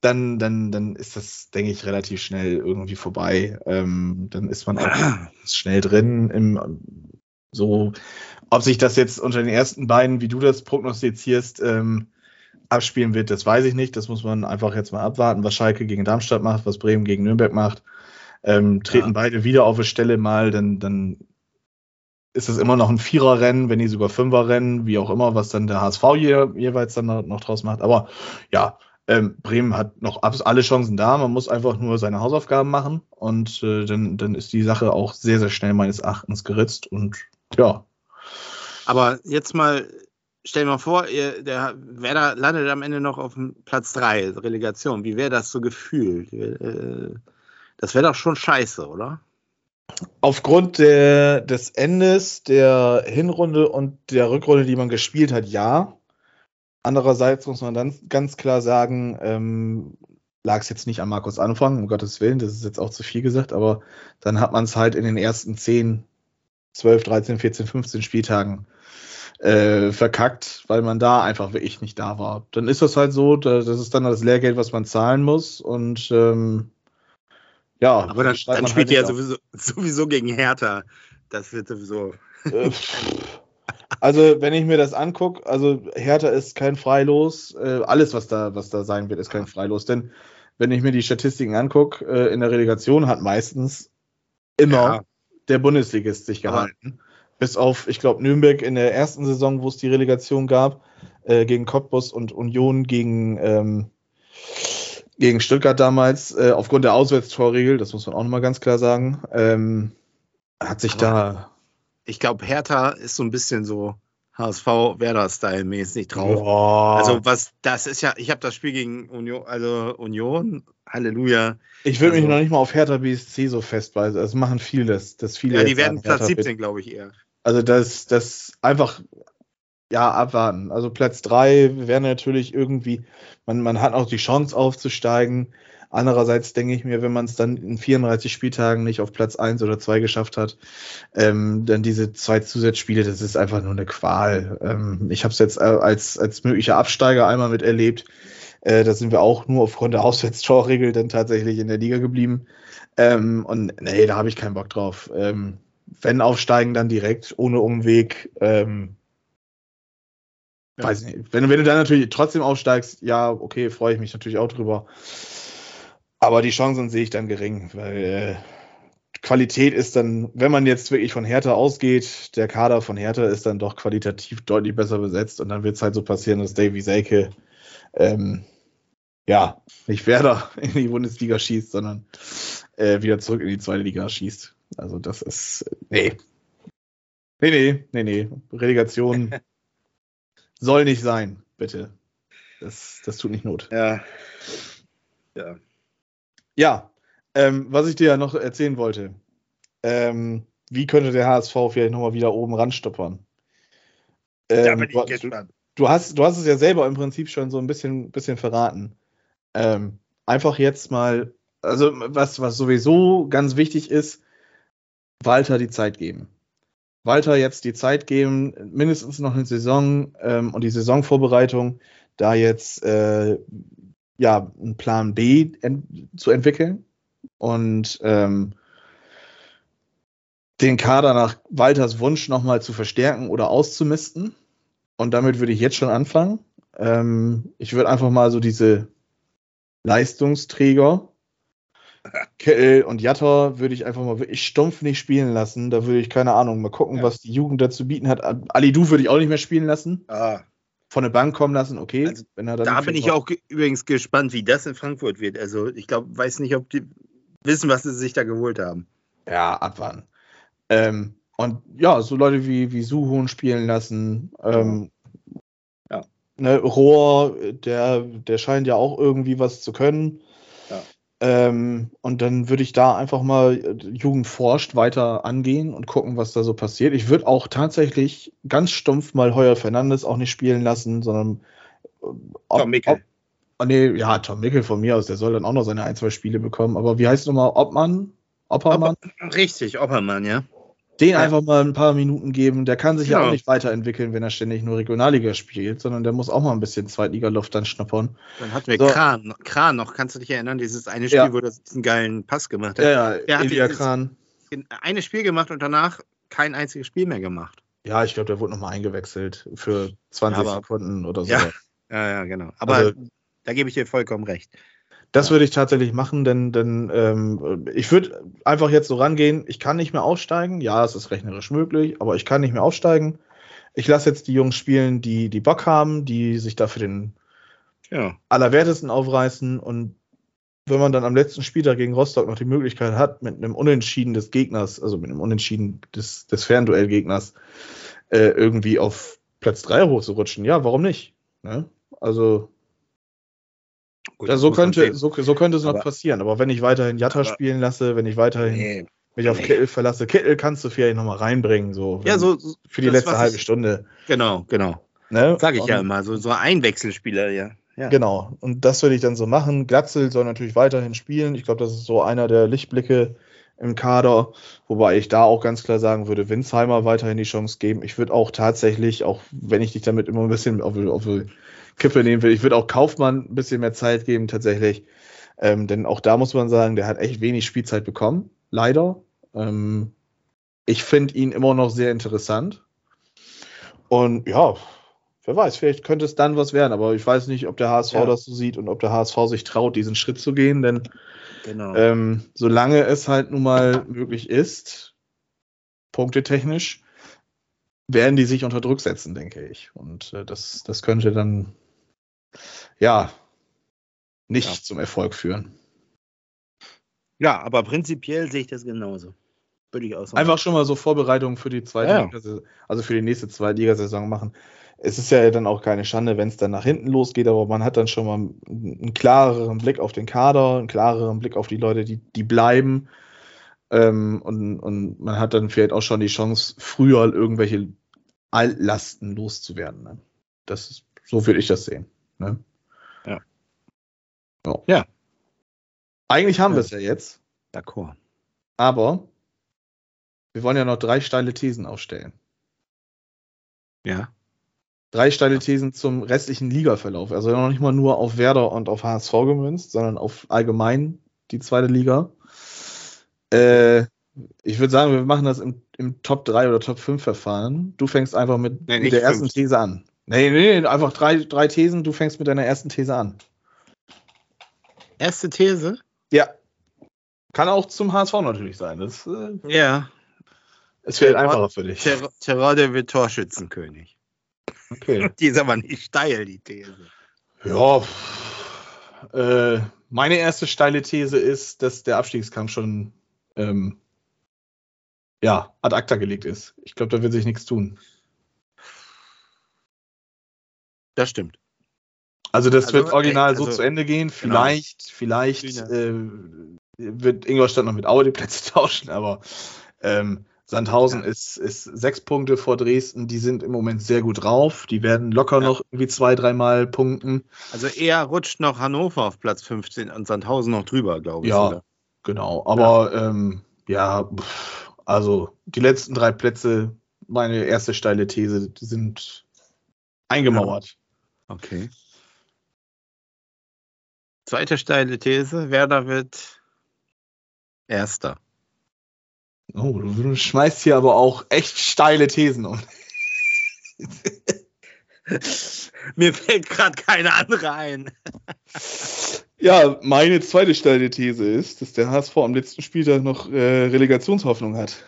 [0.00, 3.58] dann, dann, dann ist das, denke ich, relativ schnell irgendwie vorbei.
[3.66, 4.86] Ähm, dann ist man auch
[5.44, 7.10] schnell drin im
[7.50, 7.92] so,
[8.50, 12.08] ob sich das jetzt unter den ersten beiden, wie du das prognostizierst, ähm,
[12.68, 13.96] abspielen wird, das weiß ich nicht.
[13.96, 17.24] Das muss man einfach jetzt mal abwarten, was Schalke gegen Darmstadt macht, was Bremen gegen
[17.24, 17.82] Nürnberg macht.
[18.44, 19.12] Ähm, treten ja.
[19.12, 21.16] beide wieder auf die Stelle mal, dann, dann
[22.36, 25.66] ist es immer noch ein Viererrennen, wenn nicht sogar Fünferrennen, wie auch immer, was dann
[25.66, 27.80] der HSV je, jeweils dann noch draus macht.
[27.80, 28.08] Aber
[28.52, 28.78] ja,
[29.08, 31.16] ähm, Bremen hat noch alle Chancen da.
[31.16, 35.14] Man muss einfach nur seine Hausaufgaben machen und äh, dann, dann ist die Sache auch
[35.14, 37.16] sehr, sehr schnell meines Erachtens geritzt und
[37.56, 37.84] ja.
[38.84, 39.88] Aber jetzt mal,
[40.44, 45.04] stell dir mal vor, ihr, der Werder landet am Ende noch auf Platz 3, Relegation.
[45.04, 46.32] Wie wäre das so gefühlt?
[46.32, 47.14] Äh,
[47.78, 49.20] das wäre doch schon scheiße, oder?
[50.20, 55.96] Aufgrund der, des Endes der Hinrunde und der Rückrunde, die man gespielt hat, ja.
[56.82, 59.96] Andererseits muss man dann ganz klar sagen, ähm,
[60.46, 63.02] lag es jetzt nicht an Markus Anfang, um Gottes Willen, das ist jetzt auch zu
[63.02, 63.80] viel gesagt, aber
[64.20, 66.04] dann hat man es halt in den ersten 10,
[66.72, 68.66] 12, 13, 14, 15 Spieltagen
[69.40, 72.46] äh, verkackt, weil man da einfach wirklich nicht da war.
[72.52, 76.10] Dann ist das halt so, das ist dann das Lehrgeld, was man zahlen muss und
[76.10, 76.70] ähm,
[77.80, 78.08] ja.
[78.08, 80.82] Aber dann, dann halt spielt ihr ja sowieso, sowieso gegen Hertha.
[81.28, 82.14] Das wird sowieso.
[82.44, 82.70] Äh,
[84.00, 87.54] also, wenn ich mir das angucke, also Hertha ist kein Freilos.
[87.54, 89.84] Äh, alles, was da, was da sein wird, ist kein Freilos.
[89.84, 90.12] Denn
[90.58, 93.90] wenn ich mir die Statistiken angucke, äh, in der Relegation hat meistens
[94.56, 95.00] immer ja.
[95.48, 96.98] der Bundesligist sich gehalten.
[97.38, 100.82] Bis auf, ich glaube, Nürnberg in der ersten Saison, wo es die Relegation gab,
[101.24, 103.90] äh, gegen Cottbus und Union gegen, ähm,
[105.18, 109.22] gegen Stuttgart damals, äh, aufgrund der Auswärtstorregel, das muss man auch nochmal ganz klar sagen,
[109.32, 109.92] ähm,
[110.60, 111.50] hat sich Aber da.
[112.04, 113.96] Ich glaube, Hertha ist so ein bisschen so
[114.36, 114.66] HSV
[114.98, 116.40] Werder-Style mäßig drauf.
[116.42, 116.98] Oh.
[116.98, 121.56] Also was, das ist ja, ich habe das Spiel gegen Union, also Union, Halleluja.
[121.84, 124.20] Ich würde also, mich noch nicht mal auf Hertha BSC so festweisen.
[124.20, 125.58] Es machen viele das, das viele.
[125.58, 127.12] Ja, die werden Platz 17, glaube ich, eher.
[127.42, 129.00] Also das, das einfach
[129.92, 130.72] ja, abwarten.
[130.72, 133.04] Also Platz 3 wäre natürlich irgendwie,
[133.46, 135.48] man, man hat auch die Chance aufzusteigen.
[135.90, 139.62] Andererseits denke ich mir, wenn man es dann in 34 Spieltagen nicht auf Platz 1
[139.62, 140.58] oder 2 geschafft hat,
[141.14, 144.58] ähm, dann diese zwei Zusatzspiele, das ist einfach nur eine Qual.
[144.60, 148.04] Ähm, ich habe es jetzt äh, als, als möglicher Absteiger einmal miterlebt.
[148.62, 152.46] Äh, da sind wir auch nur aufgrund der Auswärtstorregel dann tatsächlich in der Liga geblieben.
[152.96, 155.10] Ähm, und nee, da habe ich keinen Bock drauf.
[155.14, 155.58] Ähm,
[156.02, 158.30] wenn aufsteigen, dann direkt, ohne Umweg.
[158.40, 158.96] Ähm,
[160.78, 160.84] ja.
[160.84, 161.32] Weiß nicht.
[161.32, 164.86] Wenn, wenn du dann natürlich trotzdem aufsteigst, ja, okay, freue ich mich natürlich auch drüber.
[166.18, 168.36] Aber die Chancen sehe ich dann gering, weil äh,
[169.22, 173.46] Qualität ist dann, wenn man jetzt wirklich von Hertha ausgeht, der Kader von Hertha ist
[173.46, 176.80] dann doch qualitativ deutlich besser besetzt und dann wird es halt so passieren, dass Davy
[176.80, 177.30] Selke
[177.94, 178.44] ähm,
[179.28, 182.06] ja, nicht Werder in die Bundesliga schießt, sondern
[182.76, 184.54] äh, wieder zurück in die zweite Liga schießt.
[184.76, 185.64] Also das ist.
[185.90, 186.16] Nee.
[187.40, 188.28] Nee, nee, nee, nee.
[188.52, 189.34] Relegation
[190.60, 191.90] soll nicht sein, bitte.
[192.60, 193.68] Das, das tut nicht Not.
[193.70, 194.00] Ja.
[195.34, 195.56] Ja.
[196.56, 196.90] Ja.
[197.34, 199.14] Ähm, was ich dir ja noch erzählen wollte.
[199.82, 203.18] Ähm, wie könnte der HSV vielleicht nochmal wieder oben ranstoppern?
[204.48, 205.50] Ähm, da bin ich du, gespannt.
[205.74, 208.96] Du hast, du hast es ja selber im Prinzip schon so ein bisschen, bisschen verraten.
[209.54, 214.22] Ähm, einfach jetzt mal, also was, was sowieso ganz wichtig ist,
[215.22, 216.28] Walter die Zeit geben.
[217.06, 221.78] Walter jetzt die Zeit geben, mindestens noch eine Saison ähm, und die Saisonvorbereitung,
[222.16, 223.38] da jetzt äh,
[224.18, 225.86] ja einen Plan B ent
[226.16, 226.84] zu entwickeln
[227.38, 228.54] und ähm,
[230.60, 234.34] den Kader nach Walters Wunsch nochmal zu verstärken oder auszumisten.
[234.96, 236.40] Und damit würde ich jetzt schon anfangen.
[236.76, 238.88] Ähm, ich würde einfach mal so diese
[239.84, 241.08] Leistungsträger
[242.38, 245.70] Kettel und Jatta würde ich einfach mal wirklich stumpf nicht spielen lassen.
[245.70, 247.02] Da würde ich, keine Ahnung, mal gucken, ja.
[247.02, 248.22] was die Jugend dazu bieten hat.
[248.50, 250.04] Ali Du würde ich auch nicht mehr spielen lassen.
[250.08, 250.40] Ah.
[250.88, 252.06] Von der Bank kommen lassen, okay.
[252.06, 255.36] Also, da bin ich auch übrigens gespannt, wie das in Frankfurt wird.
[255.38, 256.82] Also ich glaube, weiß nicht, ob die
[257.42, 258.86] wissen, was sie sich da geholt haben.
[259.28, 260.04] Ja, abwarten.
[260.68, 264.32] Ähm, und ja, so Leute wie, wie Suhun spielen lassen.
[264.42, 264.90] Ähm,
[265.90, 266.02] ja.
[266.36, 270.20] Ne, Rohr, der, der scheint ja auch irgendwie was zu können.
[271.20, 276.16] Ähm, und dann würde ich da einfach mal äh, Jugend forscht weiter angehen und gucken,
[276.16, 276.92] was da so passiert.
[276.94, 281.40] Ich würde auch tatsächlich ganz stumpf mal Heuer Fernandes auch nicht spielen lassen, sondern
[282.02, 282.06] äh,
[282.48, 282.94] ob, Tom Mickel.
[282.94, 283.00] Ob,
[283.60, 285.96] oh nee, ja, Tom Mickel von mir aus, der soll dann auch noch seine ein,
[285.96, 286.76] zwei Spiele bekommen.
[286.76, 288.12] Aber wie heißt nochmal Obmann?
[288.48, 288.94] Oppermann?
[289.34, 290.44] Richtig, Oppermann, ja
[291.00, 291.20] den ja.
[291.20, 292.64] einfach mal ein paar Minuten geben.
[292.64, 293.20] Der kann sich ja.
[293.20, 293.26] ja.
[293.26, 296.60] auch nicht weiterentwickeln, wenn er ständig nur Regionalliga spielt, sondern der muss auch mal ein
[296.60, 298.16] bisschen Zweitliga-Luft dann schnuppern.
[298.38, 298.86] Dann hatten wir so.
[298.86, 301.32] Kran, Kran noch, kannst du dich erinnern, dieses eine Spiel, ja.
[301.32, 302.84] wo er diesen geilen Pass gemacht hat.
[302.84, 304.16] Ja, ja, der hat Elia Kran.
[304.80, 307.62] Eine Spiel gemacht und danach kein einziges Spiel mehr gemacht.
[307.84, 311.30] Ja, ich glaube, der wurde nochmal eingewechselt für 20 aber, Sekunden oder so.
[311.30, 311.50] Ja,
[311.90, 312.52] ja, ja genau.
[312.58, 312.92] Aber also,
[313.44, 314.50] da gebe ich dir vollkommen recht.
[315.16, 319.58] Das würde ich tatsächlich machen, denn, denn ähm, ich würde einfach jetzt so rangehen, ich
[319.58, 320.60] kann nicht mehr aufsteigen.
[320.60, 323.18] Ja, es ist rechnerisch möglich, aber ich kann nicht mehr aufsteigen.
[323.72, 327.14] Ich lasse jetzt die Jungs spielen, die, die Bock haben, die sich dafür den
[327.90, 328.18] ja.
[328.28, 329.58] Allerwertesten aufreißen.
[329.58, 329.94] Und
[330.66, 334.12] wenn man dann am letzten Spieltag gegen Rostock noch die Möglichkeit hat, mit einem Unentschieden
[334.12, 337.32] des Gegners, also mit einem Unentschieden des, des Fernduellgegners,
[338.10, 341.14] äh, irgendwie auf Platz 3 hochzurutschen, ja, warum nicht?
[341.42, 341.70] Ne?
[342.02, 342.50] Also
[344.18, 346.20] Gut, ja, so, könnte, so, so könnte es noch aber, passieren.
[346.20, 348.54] Aber wenn ich weiterhin Jatta spielen lasse, wenn ich weiterhin.
[348.56, 348.86] Nee.
[349.14, 349.44] mich auf Nee.
[349.46, 350.06] Kittel verlasse.
[350.06, 352.38] Kittel kannst du vielleicht nochmal reinbringen, so, Ja, so.
[352.38, 353.86] so für die letzte halbe ich- Stunde.
[354.06, 354.82] Genau, genau.
[355.08, 355.36] Ne?
[355.40, 356.02] Sag ich ja Und- immer.
[356.02, 357.50] So, so ein Wechselspieler, ja.
[357.76, 357.88] ja.
[357.88, 359.66] Genau, und das würde ich dann so machen.
[359.66, 361.34] Glatzel soll natürlich weiterhin spielen.
[361.34, 363.16] Ich glaube, das ist so einer der Lichtblicke
[363.58, 364.32] im Kader,
[364.68, 367.82] wobei ich da auch ganz klar sagen würde, Winsheimer weiterhin die Chance geben.
[367.82, 371.04] Ich würde auch tatsächlich, auch wenn ich dich damit immer ein bisschen auf, auf
[371.76, 374.84] Kippe nehmen will, ich würde auch Kaufmann ein bisschen mehr Zeit geben, tatsächlich.
[375.38, 379.02] Ähm, denn auch da muss man sagen, der hat echt wenig Spielzeit bekommen, leider.
[379.34, 379.92] Ähm,
[380.64, 382.64] ich finde ihn immer noch sehr interessant.
[383.88, 384.54] Und ja,
[385.24, 387.94] wer weiß, vielleicht könnte es dann was werden, aber ich weiß nicht, ob der HSV
[387.94, 388.06] Ja.
[388.06, 390.82] das so sieht und ob der HSV sich traut, diesen Schritt zu gehen, denn
[391.44, 391.76] Genau.
[391.76, 394.94] ähm, solange es halt nun mal möglich ist,
[395.92, 396.82] punktetechnisch,
[397.88, 399.70] werden die sich unter Druck setzen, denke ich.
[399.74, 401.52] Und äh, das, das könnte dann
[402.78, 403.10] ja
[404.28, 404.62] nicht Ja.
[404.62, 405.52] zum Erfolg führen.
[407.18, 409.14] ja, aber prinzipiell sehe ich das genauso.
[409.72, 410.18] Würde ich auch sagen.
[410.18, 412.04] Einfach schon mal so Vorbereitungen für die zweite, Ja.
[412.04, 414.32] Ligasaison- also für die nächste Zweitligasaison machen.
[414.78, 417.64] Es ist ja dann auch keine Schande, wenn es dann nach hinten losgeht, aber man
[417.64, 421.46] hat dann schon mal einen, einen klareren Blick auf den Kader, einen klareren Blick auf
[421.46, 422.88] die Leute, die, die bleiben.
[423.70, 427.68] Ähm, und, und man hat dann vielleicht auch schon die Chance, früher irgendwelche
[428.30, 429.82] Altlasten loszuwerden.
[429.82, 429.98] Ne?
[430.44, 431.86] Das ist, so würde ich das sehen.
[432.18, 432.38] Ne?
[433.04, 433.20] Ja.
[434.46, 434.62] Ja.
[434.66, 434.84] Ja.
[436.08, 436.56] Eigentlich haben Ja.
[436.58, 437.20] wir es ja jetzt,
[437.52, 437.94] D'accord.
[438.56, 439.08] aber
[440.32, 442.12] wir wollen ja noch drei steile Thesen aufstellen.
[443.84, 444.08] Ja.
[444.92, 447.10] Drei steile Thesen zum restlichen Ligaverlauf.
[447.12, 450.98] Also noch nicht mal nur auf Werder und auf HSV gemünzt, sondern auf allgemein
[451.30, 452.10] die zweite Liga.
[453.32, 453.86] Äh,
[454.42, 457.74] ich würde sagen, wir machen das im, im Top 3 oder Top 5 Verfahren.
[457.76, 459.32] Du fängst einfach mit, Nee, mit der ersten fünf.
[459.32, 459.84] These an.
[460.06, 463.18] Nee, nee, einfach drei, drei Thesen, du fängst mit deiner ersten These an.
[464.98, 465.78] Erste These?
[466.12, 466.28] Ja.
[467.32, 468.78] Kann auch zum HSV natürlich sein.
[468.78, 469.90] Das äh, Ja.
[470.84, 471.82] vielleicht Ter- einfacher für dich.
[471.82, 473.96] Ter Terode wird Torschützenkönig.
[474.70, 475.10] Okay.
[475.18, 476.76] Die ist aber nicht steil, die These.
[477.44, 477.82] Ja,
[479.12, 482.92] äh, meine erste steile These ist, dass der Abstiegskampf schon
[483.36, 483.78] ähm,
[485.22, 486.54] ja, ad acta gelegt ist.
[486.62, 487.78] Ich glaube, da wird sich nichts tun.
[490.96, 491.38] Das stimmt.
[492.32, 494.08] Also das Also, wird original äh, so also, zu Ende gehen.
[494.20, 494.34] genau.
[494.42, 495.70] Vielleicht, vielleicht Hühner.
[495.70, 495.94] äh,
[496.78, 499.20] wird Ingolstadt noch mit Aue die Plätze tauschen, aber
[499.80, 501.06] ähm, Sandhausen Ja.
[501.06, 503.08] ist, ist sechs Punkte vor Dresden.
[503.08, 504.66] Die sind im Moment sehr gut drauf.
[504.66, 505.48] Die werden locker Ja.
[505.48, 507.24] noch irgendwie zwei, dreimal punkten.
[507.52, 511.30] Also eher rutscht noch Hannover auf Platz 15 und Sandhausen noch drüber, glaube ich.
[511.30, 511.48] Ja.
[511.48, 511.62] oder?
[512.04, 516.76] Genau, aber ja, ähm, ja pff, also die letzten drei Plätze,
[517.08, 519.24] meine erste steile These, die sind
[520.08, 520.76] eingemauert.
[521.28, 521.68] Okay.
[524.26, 526.40] Zweite steile These, Werder wird
[527.68, 528.18] Erster.
[529.54, 532.60] Oh, du, du schmeißt hier aber auch echt steile Thesen um.
[535.94, 537.92] Mir fällt gerade keine andere ein.
[539.38, 544.56] Ja, meine zweite steile These ist, dass der HSV am letzten Spieltag noch äh, Relegationshoffnung
[544.56, 544.82] hat.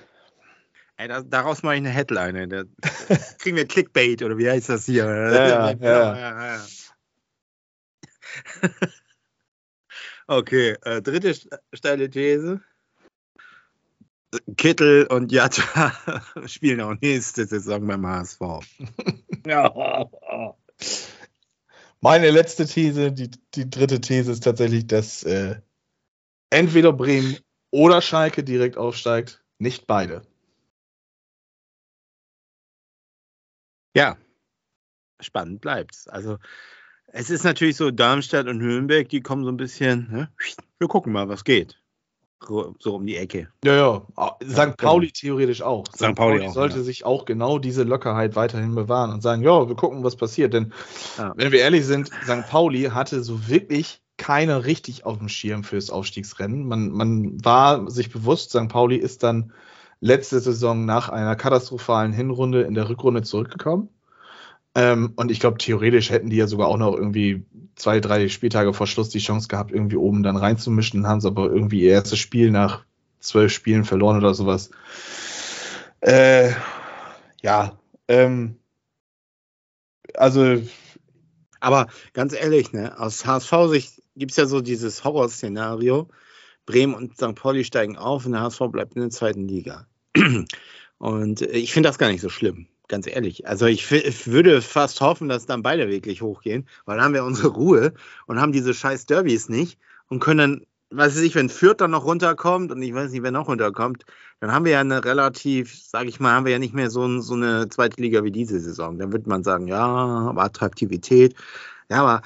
[0.99, 2.49] Ey, da, daraus mache ich eine Headline.
[2.51, 2.65] Da
[3.39, 5.05] kriegen wir Clickbait oder wie heißt das hier?
[5.07, 6.19] Ja, ja.
[6.19, 6.67] ja.
[10.31, 12.61] Okay, äh, dritte st- steile These.
[14.59, 18.41] Kittel und Jatta spielen auch nächste Saison beim HSV.
[22.03, 25.63] Meine letzte These, die, die dritte These ist tatsächlich, dass äh,
[26.51, 27.39] entweder Bremen
[27.71, 30.28] oder Schalke direkt aufsteigt, nicht beide.
[33.99, 34.17] Ja,
[35.21, 36.09] spannend bleibt's.
[36.09, 36.39] Also
[37.09, 40.29] es ist natürlich so, Darmstadt und Nürnberg, die kommen so ein bisschen, ne?
[40.79, 41.81] wir gucken mal, was geht.
[42.41, 43.49] So um die Ecke.
[43.65, 44.07] Ja, ja.
[44.15, 44.55] Ah, St.
[44.57, 44.75] genau.
[44.77, 45.85] Pauli theoretisch auch.
[45.89, 46.15] St.
[46.15, 46.83] Pauli auch, sollte ja.
[46.85, 50.55] sich auch genau diese Lockerheit weiterhin bewahren und sagen, ja, wir gucken, was passiert.
[50.55, 50.73] Denn
[51.17, 51.33] Ja.
[51.37, 52.49] wenn wir ehrlich sind, St.
[52.49, 56.69] Pauli hatte so wirklich keiner richtig auf dem Schirm fürs Aufstiegsrennen.
[56.69, 58.69] Man, man war sich bewusst, St.
[58.69, 59.53] Pauli ist dann
[60.01, 63.89] letzte Saison nach einer katastrophalen Hinrunde in der Rückrunde zurückgekommen.
[64.75, 67.45] Ähm, und ich glaube, theoretisch hätten die ja sogar auch noch irgendwie
[67.75, 71.47] zwei, drei Spieltage vor Schluss die Chance gehabt, irgendwie oben dann reinzumischen, haben sie aber
[71.47, 72.85] irgendwie ihr erstes Spiel nach
[73.21, 74.71] zwölf Spielen verloren oder sowas.
[76.01, 76.53] Äh,
[77.43, 78.57] ja, ähm,
[80.15, 80.63] also,
[81.61, 86.09] Aber ganz ehrlich, ne, aus HSV-Sicht gibt es ja so dieses Horrorszenario.
[86.69, 87.35] Bremen und St.
[87.35, 89.87] Pauli steigen auf und der HSV bleibt in der zweiten Liga.
[90.99, 93.47] Und ich finde das gar nicht so schlimm, ganz ehrlich.
[93.47, 97.23] Also ich, ich würde fast hoffen, dass dann beide wirklich hochgehen, weil dann haben wir
[97.23, 97.95] unsere Ruhe
[98.27, 102.05] und haben diese scheiß Derbys nicht und können dann weiß ich, wenn Fürth dann noch
[102.05, 104.05] runterkommt und ich weiß nicht, wer noch runterkommt,
[104.41, 107.21] dann haben wir ja eine relativ, sage ich mal, haben wir ja nicht mehr so,
[107.21, 108.99] so eine zweite Liga wie diese Saison.
[108.99, 111.35] Dann würde man sagen, ja, aber Attraktivität.
[111.91, 112.23] Ja, aber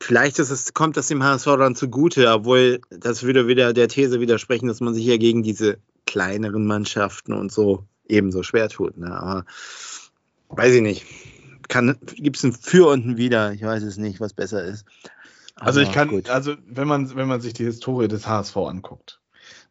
[0.00, 4.20] vielleicht ist es, kommt das dem HSV dann zugute, obwohl das würde wieder der These
[4.20, 8.96] widersprechen, dass man sich ja gegen diese kleineren Mannschaften und so ebenso schwer tut.
[8.96, 9.10] Ne?
[9.10, 9.44] Aber
[10.48, 11.06] weiß ich nicht.
[12.16, 13.52] Gibt es ein Für und ein Wider?
[13.52, 14.86] Ich weiß es nicht, was besser ist.
[15.56, 16.30] Also ich kann, gut.
[16.30, 19.20] also wenn man, wenn man sich die Historie des HSV anguckt,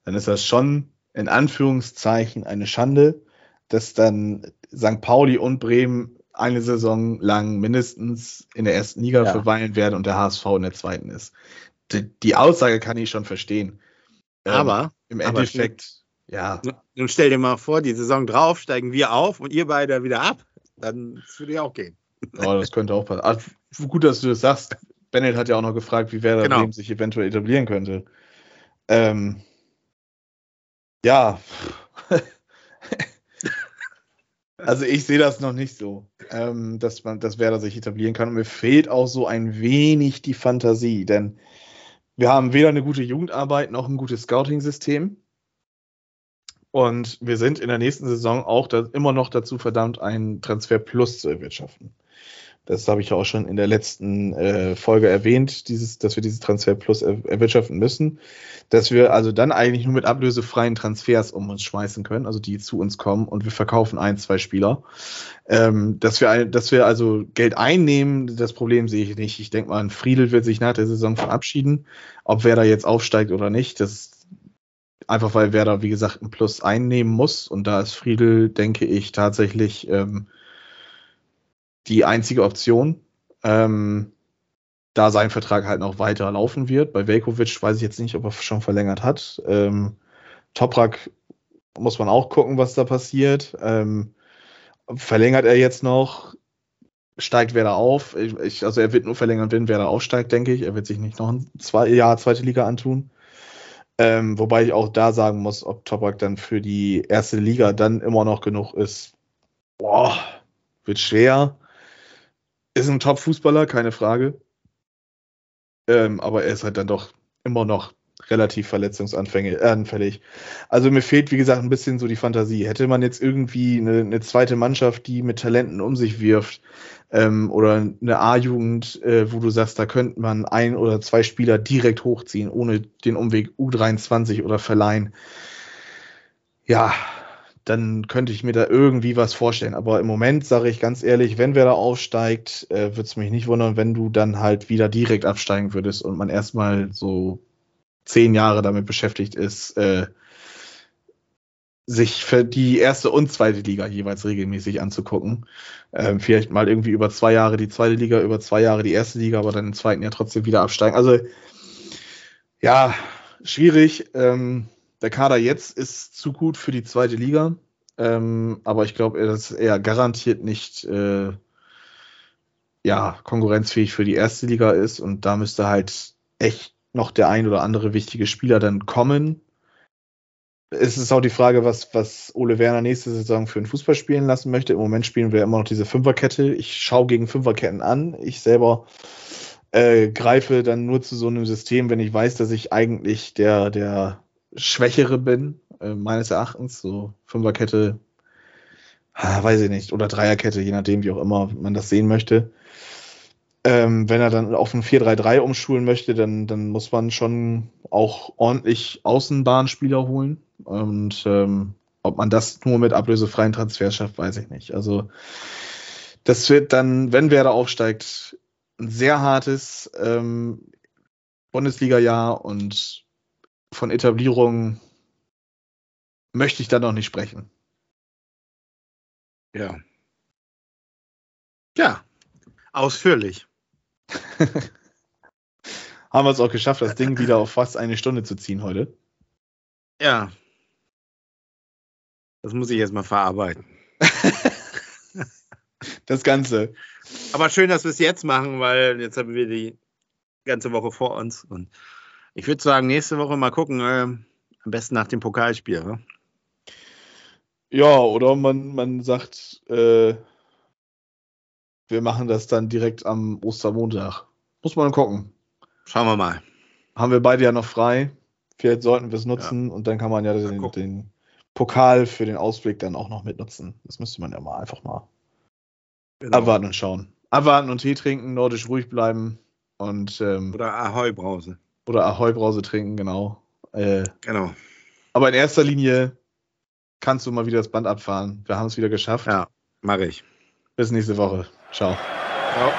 [0.03, 3.21] dann ist das schon in Anführungszeichen eine Schande,
[3.69, 5.01] dass dann St.
[5.01, 9.31] Pauli und Bremen eine Saison lang mindestens in der ersten Liga ja.
[9.31, 11.33] verweilen werden und der HSV in der zweiten ist.
[11.91, 13.79] Die, die Aussage kann ich schon verstehen.
[14.45, 16.61] Ähm, aber im Endeffekt, aber, ja.
[16.95, 20.21] Nun stell dir mal vor, die Saison drauf steigen wir auf und ihr beide wieder
[20.21, 20.45] ab.
[20.75, 21.97] Dann würde ja auch gehen.
[22.39, 23.21] Oh, das könnte auch passen.
[23.23, 24.75] Ach, gut, dass du das sagst.
[25.11, 26.69] Bennett hat ja auch noch gefragt, wie Werder genau.
[26.71, 28.05] Sich eventuell etablieren könnte.
[28.87, 29.41] Ähm,
[31.05, 31.39] ja.
[34.57, 38.29] Also ich sehe das noch nicht so, ähm, dass man, dass Werder sich etablieren kann.
[38.29, 41.39] Und mir fehlt auch so ein wenig die Fantasie, denn
[42.15, 45.17] wir haben weder eine gute Jugendarbeit noch ein gutes Scouting-System.
[46.71, 50.79] Und wir sind in der nächsten Saison auch da, immer noch dazu verdammt, einen Transfer
[50.79, 51.93] Plus zu erwirtschaften.
[52.67, 56.41] Das habe ich auch schon in der letzten äh, Folge erwähnt, dieses, dass wir dieses
[56.41, 58.19] Transfer Plus er erwirtschaften müssen.
[58.69, 62.57] Dass wir also dann eigentlich nur mit ablösefreien Transfers um uns schmeißen können, also die
[62.57, 64.83] zu uns kommen und wir verkaufen ein, zwei Spieler.
[65.47, 69.39] Ähm, dass, wir, dass wir also Geld einnehmen, das Problem sehe ich nicht.
[69.39, 71.85] Ich denke mal, ein Friedel wird sich nach der Saison verabschieden.
[72.25, 74.11] Ob wer da jetzt aufsteigt oder nicht, das
[75.07, 77.47] einfach weil wer da, wie gesagt, ein Plus einnehmen muss.
[77.47, 79.89] Und da ist Friedel, denke ich, tatsächlich.
[79.89, 80.27] Ähm,
[81.87, 83.01] die einzige Option.
[83.43, 84.11] Ähm,
[84.93, 86.91] da sein Vertrag halt noch weiter laufen wird.
[86.91, 89.41] Bei Velkovic weiß ich jetzt nicht, ob er schon verlängert hat.
[89.45, 89.95] Ähm,
[90.53, 91.11] Toprak
[91.77, 93.55] muss man auch gucken, was da passiert.
[93.61, 94.15] Ähm,
[94.95, 96.33] verlängert er jetzt noch?
[97.19, 98.15] Steigt wer da auf?
[98.15, 100.63] Ich, also er wird nur verlängern, wenn wer da aufsteigt, denke ich.
[100.63, 103.11] Er wird sich nicht noch ein zwei Jahr zweite Liga antun.
[103.99, 108.01] Ähm, wobei ich auch da sagen muss, ob Toprak dann für die erste Liga dann
[108.01, 109.13] immer noch genug ist.
[109.79, 110.17] Boah,
[110.85, 111.57] wird schwer.
[112.77, 114.39] Ist ein Top-Fußballer, keine Frage.
[115.87, 117.11] Ähm, aber er ist halt dann doch
[117.43, 117.93] immer noch
[118.29, 120.21] relativ verletzungsanfällig.
[120.69, 122.67] Also mir fehlt, wie gesagt, ein bisschen so die Fantasie.
[122.67, 126.61] Hätte man jetzt irgendwie eine, eine zweite Mannschaft, die mit Talenten um sich wirft,
[127.09, 131.57] ähm, oder eine A-Jugend, äh, wo du sagst, da könnte man ein oder zwei Spieler
[131.57, 135.15] direkt hochziehen, ohne den Umweg U23 oder verleihen.
[136.65, 136.93] Ja,
[137.67, 139.73] dann könnte ich mir da irgendwie was vorstellen.
[139.73, 143.29] Aber im Moment sage ich ganz ehrlich, wenn wer da aufsteigt, äh, würde es mich
[143.29, 147.39] nicht wundern, wenn du dann halt wieder direkt absteigen würdest und man erstmal so
[148.05, 150.07] zehn Jahre damit beschäftigt ist, äh,
[151.85, 155.45] sich für die erste und zweite Liga jeweils regelmäßig anzugucken.
[155.93, 159.19] Ähm, vielleicht mal irgendwie über zwei Jahre die zweite Liga, über zwei Jahre die erste
[159.19, 160.95] Liga, aber dann im zweiten Jahr trotzdem wieder absteigen.
[160.95, 161.19] Also
[162.61, 162.93] ja,
[163.43, 164.09] schwierig.
[164.13, 164.67] Ähm,
[165.01, 167.55] der Kader jetzt ist zu gut für die zweite Liga.
[167.97, 171.31] Ähm, aber ich glaube, er garantiert nicht äh,
[172.83, 174.99] ja, konkurrenzfähig für die erste Liga ist.
[174.99, 179.41] Und da müsste halt echt noch der ein oder andere wichtige Spieler dann kommen.
[180.69, 184.25] Es ist auch die Frage, was, was Ole Werner nächste Saison für einen Fußball spielen
[184.25, 184.73] lassen möchte.
[184.73, 186.53] Im Moment spielen wir immer noch diese Fünferkette.
[186.53, 188.15] Ich schaue gegen Fünferketten an.
[188.21, 188.85] Ich selber
[189.71, 193.69] äh, greife dann nur zu so einem System, wenn ich weiß, dass ich eigentlich der,
[193.69, 194.23] der
[194.55, 196.81] Schwächere bin, äh, meines Erachtens.
[196.81, 197.99] So Fünferkette,
[199.13, 202.51] ah, weiß ich nicht, oder Dreierkette, je nachdem, wie auch immer man das sehen möchte.
[203.63, 208.33] Ähm, wenn er dann auf ein 4-3-3 umschulen möchte, dann, dann muss man schon auch
[208.37, 210.41] ordentlich Außenbahnspieler holen.
[210.63, 214.73] Und ähm, ob man das nur mit ablösefreien Transfers schafft, weiß ich nicht.
[214.73, 215.09] Also
[216.23, 218.37] das wird dann, wenn Werder aufsteigt,
[218.79, 220.71] ein sehr hartes ähm,
[221.51, 223.05] Bundesliga-Jahr und
[223.73, 224.79] von Etablierung
[226.33, 227.49] möchte ich da noch nicht sprechen.
[229.53, 229.79] Ja.
[231.77, 232.03] Ja,
[232.73, 233.47] ausführlich.
[236.11, 238.97] Haben wir es auch geschafft, das Ding wieder auf fast eine Stunde zu ziehen heute.
[240.01, 240.31] Ja.
[242.41, 243.65] Das muss ich jetzt mal verarbeiten.
[246.05, 246.73] das Ganze.
[247.33, 249.77] Aber schön, dass wir es jetzt machen, weil jetzt haben wir die
[250.45, 251.43] ganze Woche vor uns.
[251.43, 251.69] Und
[252.37, 253.79] ich würde sagen, nächste Woche mal gucken.
[253.79, 254.25] Äh, am
[254.71, 255.83] besten nach dem Pokalspiel.
[255.83, 255.99] Ne?
[257.69, 260.15] Ja, oder man, man sagt, äh,
[261.87, 264.25] wir machen das dann direkt am Ostermontag.
[264.63, 265.33] Muss man gucken.
[265.85, 266.41] Schauen wir mal.
[266.95, 268.11] haben wir beide ja noch frei.
[268.59, 271.11] Vielleicht sollten wir es nutzen und dann kann man ja den, den
[271.53, 273.73] Pokal für den Ausblick dann auch noch mitnutzen.
[273.83, 275.07] Das müsste man ja mal einfach mal
[276.19, 276.37] Genau.
[276.39, 277.13] abwarten und schauen.
[277.29, 279.37] Abwarten und Tee trinken, nordisch ruhig bleiben
[279.77, 281.57] und ähm, Oder Ahoi-Brause.
[281.87, 283.41] Oder Ahoi-Brause trinken, genau.
[283.73, 284.53] Äh, Genau.
[285.13, 286.17] aber in erster Linie
[286.99, 288.43] kannst du mal wieder das Band abfahren.
[288.45, 289.27] Wir haben es wieder geschafft.
[289.27, 289.47] Ja,
[289.81, 290.23] mache ich.
[290.75, 291.47] Bis nächste Woche.
[291.71, 291.95] Ciao.
[292.53, 292.71] Ciao.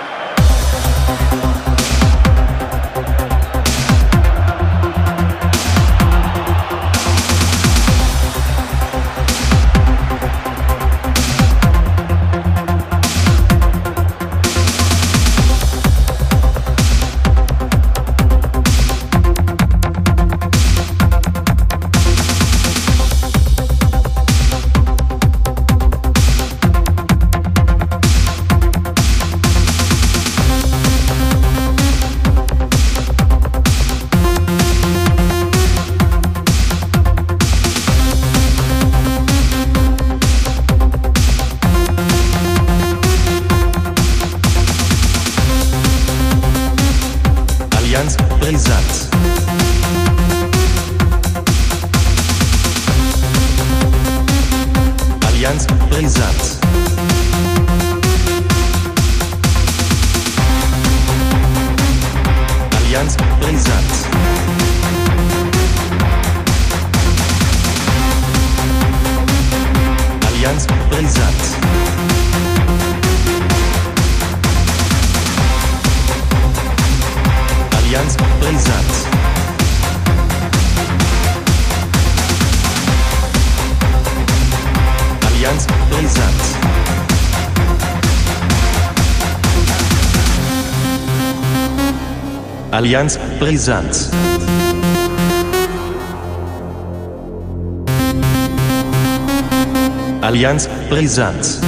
[92.89, 94.11] Allianz Brisanz.
[100.23, 101.61] Allianz Brisanz.